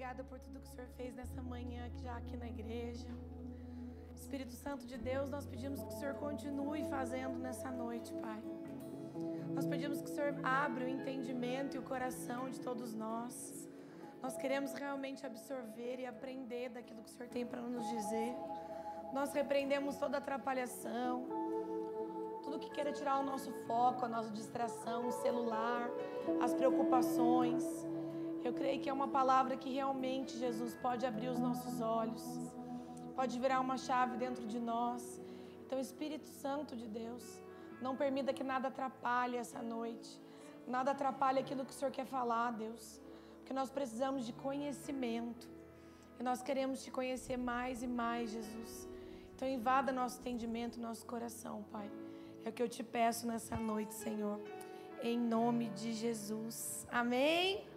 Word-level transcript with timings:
obrigada 0.00 0.24
por 0.24 0.40
tudo 0.40 0.58
que 0.60 0.66
o 0.66 0.70
Senhor 0.70 0.88
fez 0.96 1.14
nessa 1.14 1.42
manhã, 1.42 1.82
já 2.02 2.16
aqui 2.16 2.34
na 2.34 2.48
igreja. 2.48 3.06
Espírito 4.14 4.52
Santo 4.52 4.86
de 4.86 4.96
Deus, 4.96 5.28
nós 5.28 5.46
pedimos 5.46 5.82
que 5.82 5.92
o 5.92 5.98
Senhor 5.98 6.14
continue 6.14 6.84
fazendo 6.88 7.38
nessa 7.38 7.70
noite, 7.70 8.10
Pai. 8.14 8.42
Nós 9.54 9.66
pedimos 9.66 10.00
que 10.00 10.10
o 10.10 10.14
Senhor 10.14 10.34
abra 10.42 10.86
o 10.86 10.88
entendimento 10.88 11.76
e 11.76 11.78
o 11.78 11.82
coração 11.82 12.48
de 12.48 12.58
todos 12.58 12.94
nós. 12.94 13.68
Nós 14.22 14.38
queremos 14.38 14.72
realmente 14.72 15.26
absorver 15.26 16.00
e 16.00 16.06
aprender 16.06 16.70
daquilo 16.70 17.02
que 17.02 17.10
o 17.10 17.12
Senhor 17.12 17.28
tem 17.28 17.44
para 17.44 17.60
nos 17.60 17.86
dizer. 17.90 18.34
Nós 19.12 19.34
repreendemos 19.34 19.98
toda 19.98 20.16
atrapalhação, 20.16 21.26
tudo 22.42 22.58
que 22.58 22.70
queira 22.70 22.90
tirar 22.90 23.18
o 23.18 23.22
nosso 23.22 23.52
foco, 23.66 24.06
a 24.06 24.08
nossa 24.08 24.30
distração, 24.30 25.08
o 25.08 25.12
celular, 25.12 25.90
as 26.40 26.54
preocupações. 26.54 27.89
Eu 28.50 28.54
creio 28.60 28.80
que 28.82 28.90
é 28.92 28.94
uma 29.00 29.06
palavra 29.06 29.56
que 29.62 29.70
realmente, 29.78 30.32
Jesus, 30.44 30.72
pode 30.86 31.02
abrir 31.10 31.28
os 31.34 31.38
nossos 31.38 31.74
olhos, 31.80 32.24
pode 33.18 33.38
virar 33.38 33.60
uma 33.66 33.76
chave 33.78 34.16
dentro 34.22 34.44
de 34.52 34.58
nós. 34.58 35.02
Então, 35.64 35.78
Espírito 35.78 36.26
Santo 36.26 36.74
de 36.80 36.88
Deus, 36.88 37.24
não 37.80 37.94
permita 38.02 38.32
que 38.32 38.42
nada 38.42 38.66
atrapalhe 38.66 39.36
essa 39.36 39.62
noite, 39.62 40.10
nada 40.66 40.90
atrapalhe 40.90 41.38
aquilo 41.38 41.64
que 41.64 41.70
o 41.70 41.78
Senhor 41.78 41.92
quer 41.92 42.06
falar, 42.16 42.50
Deus, 42.64 43.00
porque 43.38 43.54
nós 43.60 43.70
precisamos 43.70 44.26
de 44.26 44.32
conhecimento 44.32 45.48
e 46.18 46.24
nós 46.24 46.42
queremos 46.42 46.82
te 46.82 46.90
conhecer 46.90 47.36
mais 47.36 47.84
e 47.84 47.86
mais, 48.02 48.32
Jesus. 48.32 48.88
Então, 49.32 49.48
invada 49.48 49.92
nosso 49.92 50.18
entendimento, 50.18 50.80
nosso 50.88 51.06
coração, 51.06 51.56
Pai. 51.70 51.88
É 52.44 52.48
o 52.48 52.52
que 52.52 52.64
eu 52.64 52.68
te 52.68 52.82
peço 52.82 53.28
nessa 53.28 53.54
noite, 53.54 53.94
Senhor. 53.94 54.40
Em 55.00 55.16
nome 55.16 55.68
de 55.70 55.92
Jesus. 55.92 56.84
Amém? 56.90 57.70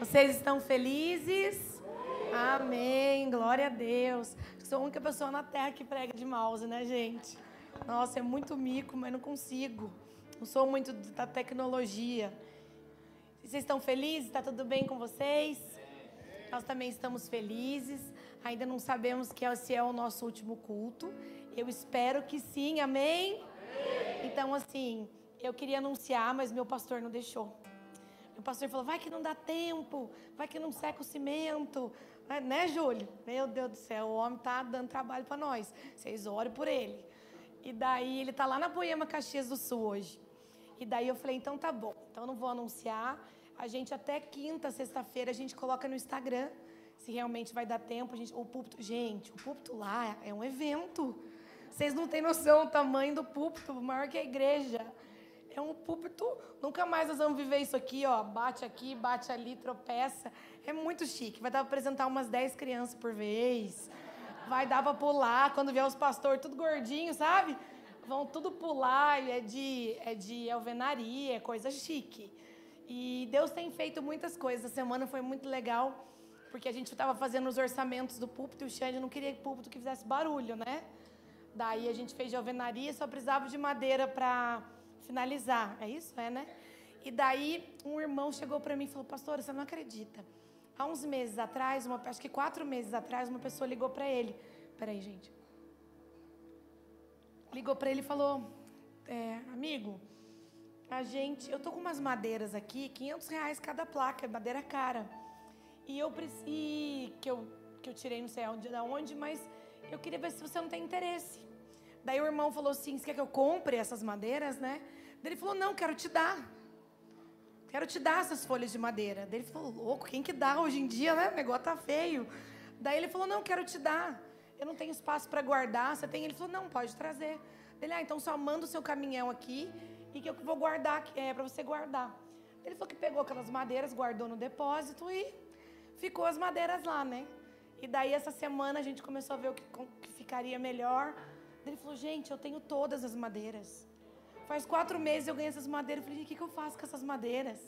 Vocês 0.00 0.36
estão 0.36 0.62
felizes? 0.62 1.78
Amém. 2.32 3.30
Glória 3.30 3.66
a 3.66 3.68
Deus. 3.68 4.34
Sou 4.64 4.78
a 4.78 4.80
única 4.80 4.98
pessoa 4.98 5.30
na 5.30 5.42
terra 5.42 5.72
que 5.72 5.84
prega 5.84 6.14
de 6.14 6.24
mouse, 6.24 6.66
né, 6.66 6.86
gente? 6.86 7.36
Nossa, 7.86 8.18
é 8.18 8.22
muito 8.22 8.56
mico, 8.56 8.96
mas 8.96 9.12
não 9.12 9.20
consigo. 9.20 9.90
Não 10.38 10.46
sou 10.46 10.66
muito 10.66 10.94
da 10.94 11.26
tecnologia. 11.26 12.32
Vocês 13.44 13.62
estão 13.62 13.78
felizes? 13.78 14.28
Está 14.28 14.40
tudo 14.40 14.64
bem 14.64 14.86
com 14.86 14.98
vocês? 14.98 15.58
Nós 16.50 16.64
também 16.64 16.88
estamos 16.88 17.28
felizes. 17.28 18.00
Ainda 18.42 18.64
não 18.64 18.78
sabemos 18.78 19.30
que 19.30 19.44
se 19.54 19.74
é 19.74 19.82
o 19.82 19.92
nosso 19.92 20.24
último 20.24 20.56
culto. 20.56 21.12
Eu 21.54 21.68
espero 21.68 22.22
que 22.22 22.40
sim. 22.40 22.80
Amém? 22.80 23.44
Então, 24.24 24.54
assim, 24.54 25.06
eu 25.42 25.52
queria 25.52 25.76
anunciar, 25.76 26.32
mas 26.32 26.50
meu 26.50 26.64
pastor 26.64 27.02
não 27.02 27.10
deixou. 27.10 27.54
O 28.36 28.42
pastor 28.42 28.68
falou: 28.68 28.84
vai 28.84 28.98
que 28.98 29.10
não 29.10 29.22
dá 29.22 29.34
tempo, 29.34 30.10
vai 30.36 30.48
que 30.48 30.58
não 30.58 30.72
seca 30.72 31.00
o 31.00 31.04
cimento. 31.04 31.92
Né, 32.44 32.68
Júlio? 32.68 33.08
Meu 33.26 33.46
Deus 33.46 33.70
do 33.70 33.76
céu, 33.76 34.06
o 34.06 34.14
homem 34.14 34.38
tá 34.38 34.62
dando 34.62 34.88
trabalho 34.88 35.24
para 35.24 35.36
nós. 35.36 35.72
Vocês 35.96 36.26
orem 36.26 36.52
por 36.52 36.68
ele. 36.68 37.04
E 37.62 37.72
daí 37.72 38.20
ele 38.20 38.32
tá 38.32 38.46
lá 38.46 38.58
na 38.58 38.70
Poema 38.70 39.04
Caxias 39.04 39.48
do 39.48 39.56
Sul 39.56 39.80
hoje. 39.80 40.20
E 40.78 40.86
daí 40.86 41.08
eu 41.08 41.14
falei: 41.14 41.36
então 41.36 41.58
tá 41.58 41.72
bom, 41.72 41.94
então 42.10 42.26
não 42.26 42.34
vou 42.34 42.48
anunciar. 42.48 43.18
A 43.58 43.66
gente 43.66 43.92
até 43.92 44.18
quinta, 44.20 44.70
sexta-feira, 44.70 45.30
a 45.30 45.34
gente 45.34 45.54
coloca 45.54 45.86
no 45.86 45.94
Instagram 45.94 46.48
se 46.96 47.12
realmente 47.12 47.52
vai 47.52 47.66
dar 47.66 47.78
tempo. 47.78 48.14
A 48.14 48.16
gente, 48.16 48.32
o 48.34 48.44
púlpito, 48.44 48.80
gente, 48.80 49.30
o 49.32 49.36
púlpito 49.36 49.76
lá 49.76 50.16
é 50.24 50.32
um 50.32 50.42
evento. 50.42 51.18
Vocês 51.70 51.94
não 51.94 52.06
têm 52.06 52.22
noção 52.22 52.64
do 52.64 52.70
tamanho 52.70 53.14
do 53.14 53.24
púlpito, 53.24 53.74
maior 53.74 54.08
que 54.08 54.18
a 54.18 54.22
igreja. 54.22 54.80
É 55.54 55.60
um 55.60 55.74
púlpito. 55.74 56.26
Nunca 56.62 56.86
mais 56.86 57.08
nós 57.08 57.18
vamos 57.18 57.36
viver 57.36 57.58
isso 57.58 57.76
aqui, 57.76 58.06
ó. 58.06 58.22
Bate 58.22 58.64
aqui, 58.64 58.94
bate 58.94 59.32
ali, 59.32 59.56
tropeça. 59.56 60.32
É 60.64 60.72
muito 60.72 61.06
chique. 61.06 61.40
Vai 61.40 61.50
dar 61.50 61.60
para 61.60 61.68
apresentar 61.68 62.06
umas 62.06 62.28
10 62.28 62.54
crianças 62.54 62.94
por 62.94 63.12
vez. 63.12 63.90
Vai 64.48 64.66
dar 64.66 64.82
para 64.82 64.94
pular 64.94 65.54
quando 65.54 65.72
vier 65.72 65.84
os 65.84 65.94
pastores, 65.94 66.40
tudo 66.40 66.56
gordinho, 66.56 67.12
sabe? 67.14 67.56
Vão 68.06 68.26
tudo 68.26 68.50
pular. 68.50 69.28
É 69.28 69.40
de, 69.40 69.96
é 70.00 70.14
de 70.14 70.50
alvenaria, 70.50 71.36
é 71.36 71.40
coisa 71.40 71.70
chique. 71.70 72.32
E 72.88 73.28
Deus 73.30 73.50
tem 73.50 73.70
feito 73.70 74.02
muitas 74.02 74.36
coisas. 74.36 74.70
A 74.70 74.74
semana 74.74 75.06
foi 75.06 75.20
muito 75.20 75.48
legal, 75.48 76.06
porque 76.50 76.68
a 76.68 76.72
gente 76.72 76.92
estava 76.92 77.14
fazendo 77.14 77.48
os 77.48 77.58
orçamentos 77.58 78.18
do 78.18 78.26
púlpito 78.26 78.64
e 78.64 78.66
o 78.66 78.70
Xande 78.70 78.98
não 78.98 79.08
queria 79.08 79.34
púlpito 79.34 79.70
que 79.70 79.78
fizesse 79.78 80.04
barulho, 80.04 80.56
né? 80.56 80.82
Daí 81.54 81.88
a 81.88 81.92
gente 81.92 82.14
fez 82.14 82.30
de 82.30 82.36
alvenaria, 82.36 82.92
só 82.92 83.06
precisava 83.06 83.48
de 83.48 83.58
madeira 83.58 84.06
para 84.06 84.62
finalizar. 85.00 85.76
É 85.80 85.88
isso? 85.88 86.18
É, 86.18 86.30
né? 86.30 86.46
E 87.04 87.10
daí 87.10 87.74
um 87.84 88.00
irmão 88.00 88.30
chegou 88.32 88.60
para 88.60 88.76
mim 88.76 88.84
e 88.84 88.88
falou: 88.88 89.04
Pastor, 89.04 89.42
você 89.42 89.52
não 89.52 89.62
acredita. 89.62 90.24
Há 90.78 90.86
uns 90.86 91.04
meses 91.04 91.38
atrás, 91.38 91.86
uma, 91.86 92.00
acho 92.06 92.20
que 92.20 92.28
quatro 92.28 92.64
meses 92.64 92.94
atrás, 92.94 93.28
uma 93.28 93.38
pessoa 93.38 93.66
ligou 93.68 93.90
para 93.90 94.08
ele. 94.08 94.34
Peraí, 94.78 95.00
gente. 95.00 95.32
Ligou 97.52 97.76
para 97.76 97.90
ele 97.90 98.00
e 98.00 98.02
falou: 98.04 98.50
é, 99.06 99.40
Amigo, 99.52 100.00
a 100.90 101.02
gente. 101.02 101.50
Eu 101.50 101.60
tô 101.60 101.70
com 101.72 101.80
umas 101.80 102.00
madeiras 102.00 102.54
aqui, 102.54 102.88
500 102.88 103.28
reais 103.28 103.60
cada 103.60 103.84
placa, 103.86 104.26
madeira 104.28 104.62
cara. 104.62 105.08
E 105.86 105.98
eu 105.98 106.10
preciso. 106.10 107.12
Que 107.20 107.30
eu, 107.30 107.46
que 107.82 107.90
eu 107.90 107.94
tirei 107.94 108.20
não 108.20 108.28
sei 108.28 108.44
da 108.70 108.82
onde, 108.82 109.14
mas 109.14 109.40
eu 109.90 109.98
queria 109.98 110.18
ver 110.18 110.30
se 110.30 110.40
você 110.40 110.60
não 110.60 110.68
tem 110.68 110.84
interesse. 110.84 111.49
Daí 112.04 112.20
o 112.20 112.26
irmão 112.26 112.50
falou 112.52 112.70
assim: 112.70 112.98
Você 112.98 113.04
quer 113.06 113.14
que 113.14 113.20
eu 113.20 113.26
compre 113.26 113.76
essas 113.76 114.02
madeiras, 114.02 114.58
né? 114.58 114.80
Daí 115.22 115.32
ele 115.32 115.36
falou: 115.36 115.54
Não, 115.54 115.74
quero 115.74 115.94
te 115.94 116.08
dar. 116.08 116.38
Quero 117.68 117.86
te 117.86 117.98
dar 117.98 118.20
essas 118.20 118.44
folhas 118.44 118.72
de 118.72 118.78
madeira. 118.78 119.26
Daí 119.30 119.40
ele 119.40 119.48
falou: 119.48 119.70
Louco, 119.70 120.06
quem 120.06 120.22
que 120.22 120.32
dá 120.32 120.60
hoje 120.60 120.80
em 120.80 120.86
dia, 120.86 121.14
né? 121.14 121.30
O 121.30 121.36
negócio 121.36 121.64
tá 121.64 121.76
feio. 121.76 122.26
Daí 122.80 122.96
ele 122.96 123.08
falou: 123.08 123.26
Não, 123.26 123.42
quero 123.42 123.64
te 123.64 123.78
dar. 123.78 124.20
Eu 124.58 124.66
não 124.66 124.74
tenho 124.74 124.90
espaço 124.90 125.28
para 125.28 125.42
guardar. 125.42 125.96
Você 125.96 126.08
tem? 126.08 126.24
Ele 126.24 126.34
falou: 126.34 126.52
Não, 126.52 126.68
pode 126.68 126.94
trazer. 126.96 127.38
Ele, 127.80 127.92
ah, 127.92 128.02
então 128.02 128.18
só 128.20 128.36
manda 128.36 128.64
o 128.64 128.68
seu 128.68 128.82
caminhão 128.82 129.30
aqui 129.30 129.70
e 130.14 130.20
que 130.20 130.28
eu 130.28 130.34
vou 130.34 130.56
guardar, 130.56 131.04
é 131.14 131.32
para 131.32 131.42
você 131.42 131.62
guardar. 131.62 132.14
Ele 132.64 132.74
falou 132.74 132.88
que 132.88 132.96
pegou 132.96 133.22
aquelas 133.22 133.48
madeiras, 133.48 133.94
guardou 133.94 134.28
no 134.28 134.36
depósito 134.36 135.10
e 135.10 135.32
ficou 135.96 136.26
as 136.26 136.36
madeiras 136.36 136.82
lá, 136.84 137.04
né? 137.04 137.26
E 137.80 137.86
daí 137.86 138.12
essa 138.12 138.30
semana 138.30 138.80
a 138.80 138.82
gente 138.82 139.02
começou 139.02 139.34
a 139.34 139.38
ver 139.38 139.48
o 139.48 139.54
que, 139.54 139.64
que 140.02 140.12
ficaria 140.12 140.58
melhor. 140.58 141.14
Ele 141.66 141.76
falou, 141.76 141.94
gente, 141.94 142.30
eu 142.30 142.38
tenho 142.38 142.60
todas 142.60 143.04
as 143.04 143.14
madeiras. 143.14 143.88
Faz 144.46 144.64
quatro 144.66 144.98
meses 144.98 145.28
eu 145.28 145.34
ganhei 145.34 145.48
essas 145.48 145.66
madeiras. 145.66 146.02
Eu 146.02 146.08
falei, 146.08 146.24
o 146.24 146.26
que, 146.26 146.34
que 146.34 146.40
eu 146.40 146.48
faço 146.48 146.78
com 146.78 146.84
essas 146.84 147.02
madeiras? 147.02 147.60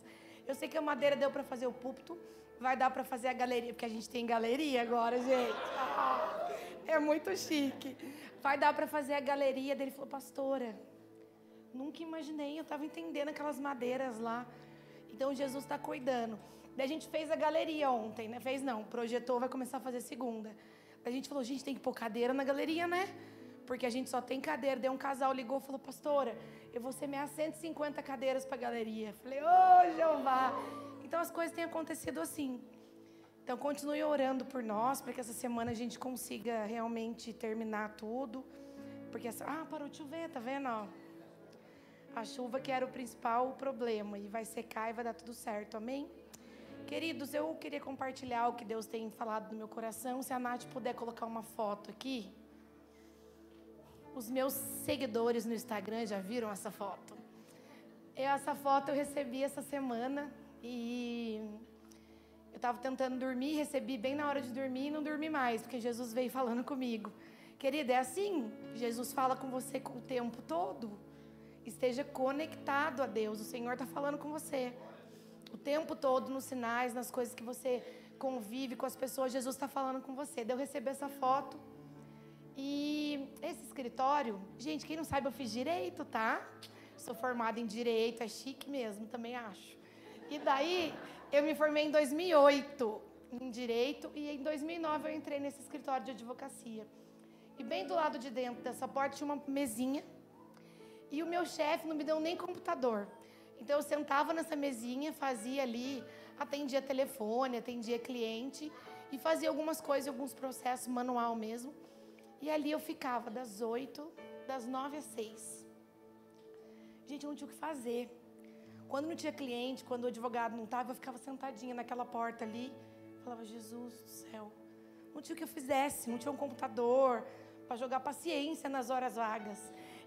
Eu 0.46 0.54
sei 0.54 0.68
que 0.68 0.76
a 0.76 0.82
madeira 0.82 1.14
deu 1.14 1.30
para 1.30 1.44
fazer 1.44 1.66
o 1.66 1.72
púlpito, 1.72 2.18
vai 2.58 2.76
dar 2.76 2.90
para 2.90 3.04
fazer 3.04 3.28
a 3.28 3.32
galeria, 3.32 3.72
porque 3.72 3.84
a 3.84 3.88
gente 3.88 4.08
tem 4.08 4.26
galeria 4.26 4.82
agora, 4.82 5.18
gente. 5.18 5.54
É 6.86 6.98
muito 6.98 7.36
chique. 7.36 7.96
Vai 8.40 8.58
dar 8.58 8.74
para 8.74 8.86
fazer 8.86 9.14
a 9.14 9.20
galeria. 9.20 9.72
Ele 9.72 9.90
falou, 9.90 10.08
pastora, 10.08 10.74
nunca 11.72 12.02
imaginei, 12.02 12.58
eu 12.58 12.62
estava 12.62 12.84
entendendo 12.84 13.28
aquelas 13.28 13.58
madeiras 13.60 14.18
lá. 14.18 14.46
Então 15.12 15.34
Jesus 15.34 15.64
está 15.64 15.78
cuidando. 15.78 16.38
Daí 16.76 16.86
a 16.86 16.88
gente 16.88 17.06
fez 17.08 17.30
a 17.30 17.36
galeria 17.36 17.90
ontem, 17.90 18.28
né? 18.28 18.40
Fez 18.40 18.62
não, 18.62 18.82
projetou, 18.82 19.38
vai 19.38 19.48
começar 19.48 19.76
a 19.76 19.80
fazer 19.80 20.00
segunda. 20.00 20.50
Daí 21.04 21.12
a 21.12 21.16
gente 21.16 21.28
falou, 21.28 21.44
gente, 21.44 21.62
tem 21.62 21.74
que 21.74 21.80
pôr 21.80 21.94
cadeira 21.94 22.32
na 22.32 22.44
galeria, 22.44 22.86
né? 22.86 23.08
Porque 23.72 23.86
a 23.86 23.94
gente 23.96 24.10
só 24.10 24.20
tem 24.20 24.38
cadeira. 24.38 24.78
Daí 24.78 24.90
um 24.90 24.98
casal 24.98 25.32
ligou 25.32 25.56
e 25.56 25.62
falou, 25.62 25.78
pastora, 25.78 26.36
eu 26.74 26.80
vou 26.86 26.92
semear 26.92 27.26
150 27.26 28.02
cadeiras 28.02 28.44
para 28.44 28.56
a 28.58 28.60
galeria. 28.60 29.14
Falei, 29.22 29.40
ô 29.42 29.46
oh, 29.46 29.96
Jeová. 29.96 30.52
Então 31.02 31.18
as 31.18 31.30
coisas 31.30 31.54
têm 31.56 31.64
acontecido 31.64 32.20
assim. 32.20 32.60
Então 33.42 33.56
continue 33.56 34.02
orando 34.04 34.44
por 34.44 34.62
nós, 34.62 35.00
para 35.00 35.14
que 35.14 35.20
essa 35.20 35.32
semana 35.32 35.70
a 35.70 35.74
gente 35.74 35.98
consiga 35.98 36.66
realmente 36.66 37.32
terminar 37.32 37.94
tudo. 37.96 38.44
Porque 39.10 39.26
essa. 39.26 39.46
Ah, 39.46 39.64
parou 39.70 39.88
de 39.88 39.96
chover, 39.96 40.28
tá 40.28 40.38
vendo? 40.38 40.68
A 42.14 42.24
chuva 42.26 42.60
que 42.60 42.70
era 42.70 42.84
o 42.84 42.90
principal 42.90 43.52
problema. 43.52 44.18
E 44.18 44.28
vai 44.28 44.44
secar 44.44 44.90
e 44.90 44.92
vai 44.92 45.02
dar 45.02 45.14
tudo 45.14 45.32
certo, 45.32 45.78
amém? 45.78 46.10
Queridos, 46.86 47.32
eu 47.32 47.54
queria 47.54 47.80
compartilhar 47.80 48.48
o 48.48 48.52
que 48.52 48.66
Deus 48.66 48.84
tem 48.84 49.10
falado 49.10 49.50
no 49.50 49.56
meu 49.56 49.68
coração. 49.76 50.22
Se 50.22 50.34
a 50.34 50.38
Nath 50.38 50.66
puder 50.66 50.94
colocar 50.94 51.24
uma 51.24 51.42
foto 51.42 51.90
aqui. 51.90 52.30
Os 54.14 54.28
meus 54.28 54.52
seguidores 54.52 55.44
no 55.46 55.54
Instagram 55.54 56.06
já 56.06 56.18
viram 56.20 56.50
essa 56.50 56.70
foto. 56.70 57.16
Essa 58.14 58.54
foto 58.54 58.90
eu 58.90 58.94
recebi 58.94 59.42
essa 59.42 59.62
semana 59.62 60.30
e 60.62 61.40
eu 62.52 62.56
estava 62.56 62.78
tentando 62.78 63.18
dormir, 63.18 63.54
recebi 63.54 63.96
bem 63.96 64.14
na 64.14 64.28
hora 64.28 64.40
de 64.42 64.50
dormir 64.50 64.88
e 64.88 64.90
não 64.90 65.02
dormi 65.02 65.30
mais, 65.30 65.62
porque 65.62 65.80
Jesus 65.80 66.12
veio 66.12 66.30
falando 66.30 66.62
comigo. 66.62 67.10
Querida, 67.58 67.94
é 67.94 67.98
assim, 67.98 68.52
Jesus 68.74 69.12
fala 69.12 69.34
com 69.34 69.48
você 69.48 69.82
o 69.84 70.00
tempo 70.00 70.42
todo. 70.42 70.90
Esteja 71.64 72.04
conectado 72.04 73.02
a 73.02 73.06
Deus, 73.06 73.40
o 73.40 73.44
Senhor 73.44 73.72
está 73.72 73.86
falando 73.86 74.18
com 74.18 74.30
você. 74.30 74.74
O 75.52 75.56
tempo 75.56 75.96
todo, 75.96 76.30
nos 76.30 76.44
sinais, 76.44 76.92
nas 76.92 77.10
coisas 77.10 77.34
que 77.34 77.42
você 77.42 77.82
convive 78.18 78.76
com 78.76 78.84
as 78.84 78.96
pessoas, 78.96 79.32
Jesus 79.32 79.54
está 79.54 79.68
falando 79.68 80.02
com 80.02 80.14
você. 80.14 80.44
Deu 80.44 80.56
receber 80.56 80.90
essa 80.90 81.08
foto. 81.08 81.56
E 82.56 83.28
esse 83.42 83.62
escritório, 83.64 84.40
gente, 84.58 84.86
quem 84.86 84.96
não 84.96 85.04
sabe, 85.04 85.26
eu 85.26 85.32
fiz 85.32 85.50
direito, 85.50 86.04
tá? 86.04 86.46
Sou 86.96 87.14
formada 87.14 87.58
em 87.58 87.66
direito, 87.66 88.22
é 88.22 88.28
chique 88.28 88.68
mesmo, 88.68 89.06
também 89.06 89.34
acho. 89.34 89.76
E 90.30 90.38
daí, 90.38 90.94
eu 91.32 91.42
me 91.42 91.54
formei 91.54 91.84
em 91.86 91.90
2008. 91.90 93.12
em 93.40 93.50
direito 93.50 94.10
e 94.14 94.28
em 94.30 94.42
2009 94.42 95.08
eu 95.08 95.14
entrei 95.14 95.40
nesse 95.40 95.60
escritório 95.60 96.04
de 96.04 96.10
advocacia. 96.10 96.86
E 97.58 97.64
bem 97.64 97.86
do 97.86 97.94
lado 97.94 98.18
de 98.18 98.30
dentro 98.30 98.62
dessa 98.62 98.86
porta 98.86 99.16
tinha 99.16 99.26
uma 99.30 99.42
mesinha 99.46 100.04
e 101.10 101.22
o 101.22 101.26
meu 101.26 101.44
chefe 101.46 101.86
não 101.86 101.96
me 101.96 102.04
deu 102.04 102.18
nem 102.20 102.36
computador. 102.36 103.08
Então 103.60 103.76
eu 103.76 103.82
sentava 103.82 104.34
nessa 104.34 104.56
mesinha, 104.56 105.12
fazia 105.12 105.62
ali, 105.62 106.04
atendia 106.38 106.82
telefone, 106.82 107.56
atendia 107.56 107.98
cliente 107.98 108.70
e 109.10 109.18
fazia 109.18 109.48
algumas 109.48 109.80
coisas, 109.80 110.08
alguns 110.08 110.34
processos 110.34 110.88
manual 110.88 111.34
mesmo. 111.34 111.72
E 112.44 112.50
ali 112.50 112.70
eu 112.72 112.80
ficava 112.80 113.30
das 113.30 113.60
8, 113.60 114.12
das 114.48 114.66
9 114.66 114.96
às 114.96 115.04
6. 115.04 115.66
Gente, 117.06 117.24
eu 117.24 117.28
não 117.30 117.36
tinha 117.36 117.46
o 117.48 117.52
que 117.52 117.56
fazer. 117.68 118.02
Quando 118.88 119.06
não 119.10 119.16
tinha 119.22 119.32
cliente, 119.32 119.84
quando 119.84 120.04
o 120.04 120.08
advogado 120.08 120.56
não 120.56 120.64
estava, 120.64 120.90
eu 120.90 120.96
ficava 120.96 121.18
sentadinha 121.18 121.74
naquela 121.80 122.04
porta 122.04 122.44
ali. 122.44 122.66
Falava, 123.22 123.44
Jesus 123.44 123.92
do 124.02 124.08
céu. 124.08 124.52
Não 125.14 125.22
tinha 125.22 125.34
o 125.34 125.38
que 125.38 125.44
eu 125.44 125.48
fizesse, 125.48 126.10
não 126.10 126.18
tinha 126.18 126.32
um 126.32 126.36
computador 126.36 127.24
para 127.68 127.76
jogar 127.76 128.00
paciência 128.00 128.68
nas 128.68 128.90
horas 128.90 129.14
vagas. 129.14 129.60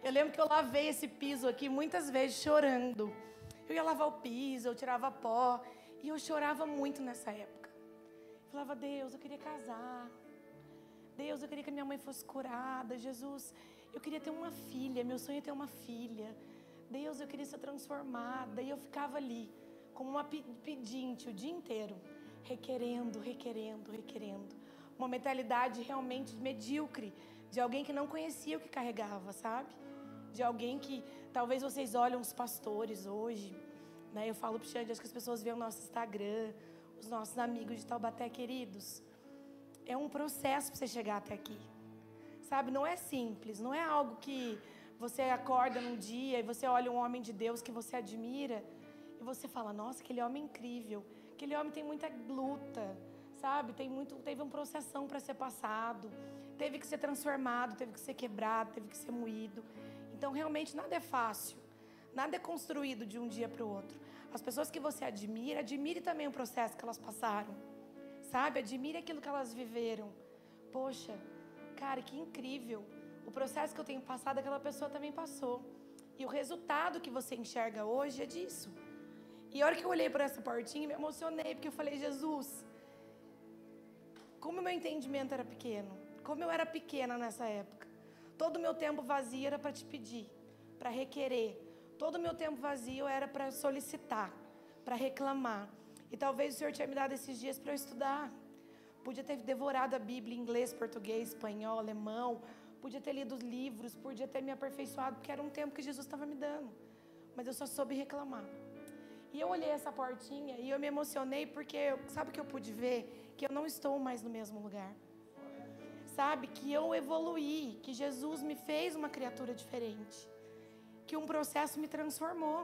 Eu 0.04 0.12
lembro 0.12 0.34
que 0.34 0.42
eu 0.42 0.48
lavei 0.48 0.88
esse 0.90 1.08
piso 1.08 1.48
aqui 1.48 1.70
muitas 1.70 2.10
vezes 2.10 2.42
chorando. 2.44 3.06
Eu 3.68 3.76
ia 3.76 3.84
lavar 3.84 4.10
o 4.10 4.18
piso, 4.28 4.68
eu 4.68 4.76
tirava 4.76 5.10
pó. 5.10 5.64
E 6.04 6.10
eu 6.10 6.20
chorava 6.20 6.66
muito 6.66 7.02
nessa 7.02 7.32
época. 7.32 7.70
Eu 8.44 8.52
falava, 8.52 8.76
Deus, 8.76 9.14
eu 9.14 9.20
queria 9.20 9.38
casar. 9.38 10.12
Deus, 11.18 11.42
eu 11.42 11.48
queria 11.50 11.64
que 11.64 11.72
minha 11.72 11.86
mãe 11.86 11.98
fosse 11.98 12.24
curada. 12.34 12.98
Jesus, 12.98 13.54
eu 13.94 14.00
queria 14.00 14.20
ter 14.20 14.30
uma 14.30 14.52
filha. 14.52 15.04
Meu 15.04 15.20
sonho 15.20 15.40
é 15.40 15.42
ter 15.42 15.52
uma 15.52 15.68
filha. 15.68 16.30
Deus, 16.90 17.20
eu 17.20 17.28
queria 17.28 17.46
ser 17.46 17.58
transformada. 17.58 18.62
E 18.62 18.70
eu 18.70 18.78
ficava 18.78 19.18
ali, 19.18 19.50
como 19.94 20.10
uma 20.10 20.24
pedinte 20.24 21.30
o 21.30 21.34
dia 21.34 21.52
inteiro, 21.52 21.96
requerendo, 22.44 23.20
requerendo, 23.20 23.92
requerendo. 23.92 24.54
Uma 24.98 25.08
mentalidade 25.08 25.82
realmente 25.82 26.36
medíocre, 26.36 27.14
de 27.52 27.60
alguém 27.60 27.84
que 27.84 27.94
não 27.94 28.08
conhecia 28.08 28.58
o 28.58 28.60
que 28.60 28.70
carregava, 28.70 29.32
sabe? 29.32 29.70
De 30.34 30.44
alguém 30.44 30.78
que 30.78 31.04
talvez 31.32 31.62
vocês 31.64 31.96
olham 31.96 32.20
os 32.20 32.34
pastores 32.34 33.06
hoje, 33.06 33.56
né? 34.14 34.30
Eu 34.30 34.36
falo 34.36 34.60
para 34.60 34.68
o 34.68 34.70
Xande, 34.70 34.92
acho 34.92 35.02
que 35.02 35.08
as 35.08 35.14
pessoas 35.14 35.42
veem 35.44 35.56
o 35.56 35.60
nosso 35.60 35.82
Instagram, 35.82 36.54
os 37.00 37.08
nossos 37.08 37.38
amigos 37.38 37.78
de 37.80 37.86
Taubaté 37.86 38.30
queridos. 38.30 39.02
É 39.86 39.96
um 39.96 40.10
processo 40.10 40.70
para 40.70 40.78
você 40.80 40.88
chegar 40.88 41.18
até 41.18 41.34
aqui. 41.34 41.58
Sabe, 42.42 42.72
não 42.72 42.86
é 42.86 42.96
simples, 42.96 43.60
não 43.60 43.74
é 43.74 43.84
algo 43.84 44.18
que 44.18 44.58
você 45.00 45.24
acorda 45.24 45.82
num 45.82 45.98
dia 45.98 46.40
e 46.40 46.44
você 46.44 46.66
olha 46.68 46.92
um 46.92 46.96
homem 46.96 47.22
de 47.22 47.34
Deus 47.34 47.62
que 47.62 47.72
você 47.72 47.96
admira 47.98 48.64
e 49.20 49.24
você 49.24 49.48
fala: 49.48 49.74
"Nossa, 49.74 50.02
aquele 50.04 50.22
homem 50.22 50.44
é 50.44 50.46
incrível. 50.46 51.04
Aquele 51.34 51.56
homem 51.56 51.72
tem 51.72 51.84
muita 51.84 52.10
luta, 52.30 52.86
sabe? 53.42 53.74
Tem 53.74 53.90
muito, 53.90 54.16
teve 54.16 54.42
uma 54.42 54.50
processão 54.50 55.06
para 55.08 55.20
ser 55.20 55.34
passado, 55.34 56.10
teve 56.58 56.80
que 56.80 56.88
ser 56.88 56.98
transformado, 56.98 57.76
teve 57.76 57.92
que 57.92 58.00
ser 58.00 58.14
quebrado, 58.14 58.72
teve 58.72 58.88
que 58.88 58.98
ser 58.98 59.12
moído. 59.12 59.64
Então, 60.14 60.32
realmente 60.32 60.76
nada 60.76 60.96
é 60.96 61.00
fácil. 61.00 61.58
Nada 62.14 62.38
é 62.38 62.40
construído 62.40 63.06
de 63.06 63.20
um 63.20 63.28
dia 63.28 63.50
para 63.50 63.64
o 63.66 63.70
outro. 63.70 64.00
As 64.34 64.42
pessoas 64.42 64.72
que 64.72 64.80
você 64.80 65.04
admira, 65.04 65.60
admire 65.60 66.00
também 66.00 66.28
o 66.28 66.32
processo 66.32 66.76
que 66.78 66.84
elas 66.84 66.98
passaram. 66.98 67.54
Sabe? 68.32 68.60
Admire 68.60 68.98
aquilo 69.04 69.22
que 69.24 69.32
elas 69.34 69.54
viveram. 69.62 70.08
Poxa, 70.72 71.16
cara, 71.82 72.02
que 72.08 72.16
incrível. 72.26 72.82
O 73.30 73.32
processo 73.32 73.74
que 73.74 73.82
eu 73.84 73.90
tenho 73.92 74.02
passado, 74.12 74.40
aquela 74.40 74.60
pessoa 74.60 74.90
também 74.96 75.12
passou. 75.12 75.56
E 76.20 76.26
o 76.26 76.30
resultado 76.40 77.02
que 77.06 77.10
você 77.18 77.34
enxerga 77.44 77.86
hoje 77.86 78.24
é 78.26 78.28
disso. 78.36 78.70
E 79.54 79.62
a 79.62 79.66
hora 79.66 79.76
que 79.76 79.86
eu 79.86 79.90
olhei 79.96 80.10
para 80.10 80.26
essa 80.26 80.42
portinha, 80.42 80.88
me 80.88 80.94
emocionei, 80.94 81.52
porque 81.56 81.70
eu 81.70 81.78
falei, 81.80 81.98
Jesus, 81.98 82.48
como 84.46 84.60
o 84.60 84.64
meu 84.66 84.74
entendimento 84.80 85.34
era 85.34 85.46
pequeno, 85.54 85.92
como 86.24 86.44
eu 86.44 86.52
era 86.52 86.66
pequena 86.66 87.18
nessa 87.18 87.46
época. 87.46 87.88
Todo 88.38 88.58
o 88.58 88.60
meu 88.60 88.74
tempo 88.74 89.02
vazio 89.02 89.48
era 89.48 89.58
para 89.58 89.72
te 89.72 89.86
pedir, 89.86 90.28
para 90.78 90.90
requerer. 90.90 91.52
Todo 91.98 92.16
o 92.16 92.20
meu 92.20 92.34
tempo 92.34 92.58
vazio 92.58 93.08
era 93.08 93.28
para 93.28 93.50
solicitar, 93.52 94.32
para 94.84 94.96
reclamar. 94.96 95.70
E 96.12 96.18
talvez 96.18 96.56
o 96.56 96.58
Senhor 96.58 96.72
tinha 96.72 96.88
me 96.88 96.96
dado 96.96 97.14
esses 97.14 97.40
dias 97.40 97.58
para 97.60 97.72
eu 97.72 97.76
estudar. 97.76 98.32
Podia 99.04 99.24
ter 99.24 99.38
devorado 99.38 99.96
a 99.96 100.00
Bíblia 100.00 100.36
em 100.36 100.40
inglês, 100.40 100.74
português, 100.74 101.30
espanhol, 101.30 101.78
alemão, 101.80 102.42
podia 102.82 103.02
ter 103.06 103.14
lido 103.14 103.36
livros, 103.38 103.96
podia 103.96 104.28
ter 104.28 104.42
me 104.42 104.52
aperfeiçoado, 104.52 105.16
porque 105.18 105.32
era 105.32 105.42
um 105.42 105.50
tempo 105.50 105.76
que 105.76 105.82
Jesus 105.82 106.06
estava 106.06 106.26
me 106.26 106.36
dando. 106.36 106.70
Mas 107.36 107.48
eu 107.48 107.54
só 107.54 107.66
soube 107.66 107.94
reclamar. 107.96 108.46
E 109.34 109.40
eu 109.44 109.50
olhei 109.56 109.72
essa 109.78 109.92
portinha 109.92 110.56
e 110.64 110.70
eu 110.74 110.78
me 110.84 110.88
emocionei 110.88 111.44
porque, 111.46 111.80
sabe 112.16 112.30
o 112.30 112.34
que 112.34 112.40
eu 112.40 112.46
pude 112.46 112.72
ver? 112.72 113.00
Que 113.38 113.46
eu 113.48 113.52
não 113.58 113.66
estou 113.66 113.94
mais 114.08 114.22
no 114.26 114.30
mesmo 114.30 114.60
lugar. 114.66 114.94
Sabe? 116.18 116.48
Que 116.48 116.72
eu 116.72 116.96
evoluí, 116.96 117.78
que 117.84 117.94
Jesus 117.94 118.42
me 118.50 118.56
fez 118.56 118.96
uma 118.96 119.10
criatura 119.10 119.54
diferente. 119.54 120.18
Que 121.06 121.18
um 121.22 121.26
processo 121.26 121.80
me 121.84 121.88
transformou. 121.88 122.62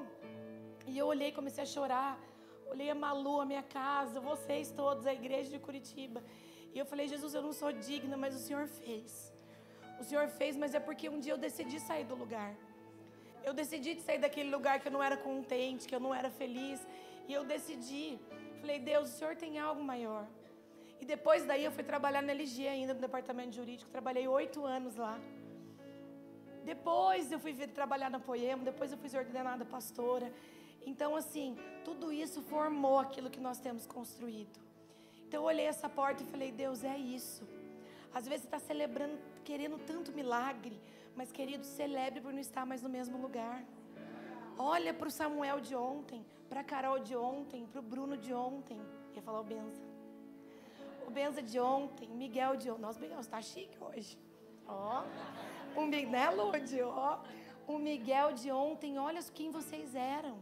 E 0.87 0.97
eu 0.97 1.07
olhei, 1.07 1.31
comecei 1.31 1.63
a 1.63 1.67
chorar. 1.75 2.13
Olhei 2.73 2.89
a 2.89 2.95
Malu, 2.95 3.41
a 3.41 3.45
minha 3.51 3.63
casa, 3.63 4.19
vocês 4.31 4.71
todos, 4.71 5.05
a 5.05 5.13
igreja 5.13 5.49
de 5.55 5.59
Curitiba. 5.59 6.19
E 6.73 6.79
eu 6.79 6.85
falei, 6.91 7.05
Jesus, 7.13 7.33
eu 7.37 7.41
não 7.47 7.53
sou 7.61 7.71
digna, 7.87 8.15
mas 8.23 8.33
o 8.33 8.39
Senhor 8.39 8.65
fez. 8.67 9.33
O 9.99 10.03
Senhor 10.09 10.27
fez, 10.39 10.55
mas 10.61 10.73
é 10.73 10.79
porque 10.79 11.09
um 11.09 11.19
dia 11.19 11.33
eu 11.33 11.37
decidi 11.47 11.79
sair 11.79 12.05
do 12.11 12.15
lugar. 12.15 12.51
Eu 13.43 13.53
decidi 13.53 13.93
de 13.95 14.01
sair 14.01 14.19
daquele 14.19 14.49
lugar 14.49 14.79
que 14.79 14.87
eu 14.87 14.95
não 14.97 15.03
era 15.03 15.17
contente, 15.17 15.87
que 15.89 15.95
eu 15.97 15.99
não 15.99 16.13
era 16.19 16.29
feliz. 16.29 16.79
E 17.27 17.33
eu 17.33 17.43
decidi. 17.43 18.19
Falei, 18.61 18.79
Deus, 18.79 19.09
o 19.09 19.13
Senhor 19.17 19.35
tem 19.35 19.59
algo 19.59 19.83
maior. 19.83 20.25
E 21.01 21.05
depois 21.13 21.43
daí 21.45 21.65
eu 21.65 21.73
fui 21.77 21.83
trabalhar 21.83 22.21
na 22.21 22.31
LG 22.31 22.67
ainda, 22.67 22.93
no 22.93 23.01
departamento 23.01 23.53
jurídico. 23.59 23.91
Trabalhei 23.91 24.27
oito 24.27 24.65
anos 24.65 24.95
lá. 24.95 25.19
Depois 26.63 27.31
eu 27.31 27.39
fui 27.39 27.53
trabalhar 27.79 28.09
na 28.09 28.19
Poema, 28.19 28.63
depois 28.63 28.91
eu 28.91 28.97
fui 28.97 29.09
ordenada 29.17 29.65
pastora. 29.65 30.31
Então, 30.85 31.15
assim, 31.15 31.57
tudo 31.83 32.11
isso 32.11 32.41
formou 32.41 32.99
aquilo 32.99 33.29
que 33.29 33.39
nós 33.39 33.59
temos 33.59 33.85
construído. 33.85 34.59
Então, 35.27 35.41
eu 35.41 35.45
olhei 35.45 35.65
essa 35.65 35.87
porta 35.87 36.23
e 36.23 36.25
falei: 36.25 36.51
Deus, 36.51 36.83
é 36.83 36.97
isso. 36.97 37.47
Às 38.13 38.27
vezes 38.27 38.41
você 38.41 38.47
está 38.47 38.59
celebrando, 38.59 39.17
querendo 39.43 39.77
tanto 39.77 40.11
milagre, 40.11 40.79
mas, 41.15 41.31
querido, 41.31 41.65
celebre 41.65 42.19
por 42.19 42.33
não 42.33 42.39
estar 42.39 42.65
mais 42.65 42.81
no 42.81 42.89
mesmo 42.89 43.17
lugar. 43.17 43.63
Olha 44.57 44.93
para 44.93 45.07
o 45.07 45.11
Samuel 45.11 45.59
de 45.59 45.75
ontem, 45.75 46.25
para 46.49 46.59
a 46.61 46.63
Carol 46.63 46.99
de 46.99 47.15
ontem, 47.15 47.65
para 47.65 47.79
o 47.79 47.83
Bruno 47.83 48.17
de 48.17 48.33
ontem. 48.33 48.79
Ia 49.15 49.21
falar 49.21 49.39
o 49.39 49.43
Benza. 49.43 49.81
O 51.07 51.11
Benza 51.11 51.41
de 51.41 51.59
ontem, 51.59 52.09
Miguel 52.09 52.55
de 52.55 52.69
ontem. 52.69 52.81
Nossa, 52.81 52.99
Miguel, 52.99 53.19
está 53.19 53.41
chique 53.41 53.77
hoje. 53.81 54.17
Ó. 54.67 55.03
O 55.75 55.81
Miguel, 55.85 56.09
né, 56.09 56.29
Lud? 56.29 56.81
Ó. 56.83 57.19
O 57.67 57.77
Miguel 57.77 58.33
de 58.33 58.51
ontem, 58.51 58.99
olha 58.99 59.21
quem 59.33 59.49
vocês 59.49 59.95
eram. 59.95 60.37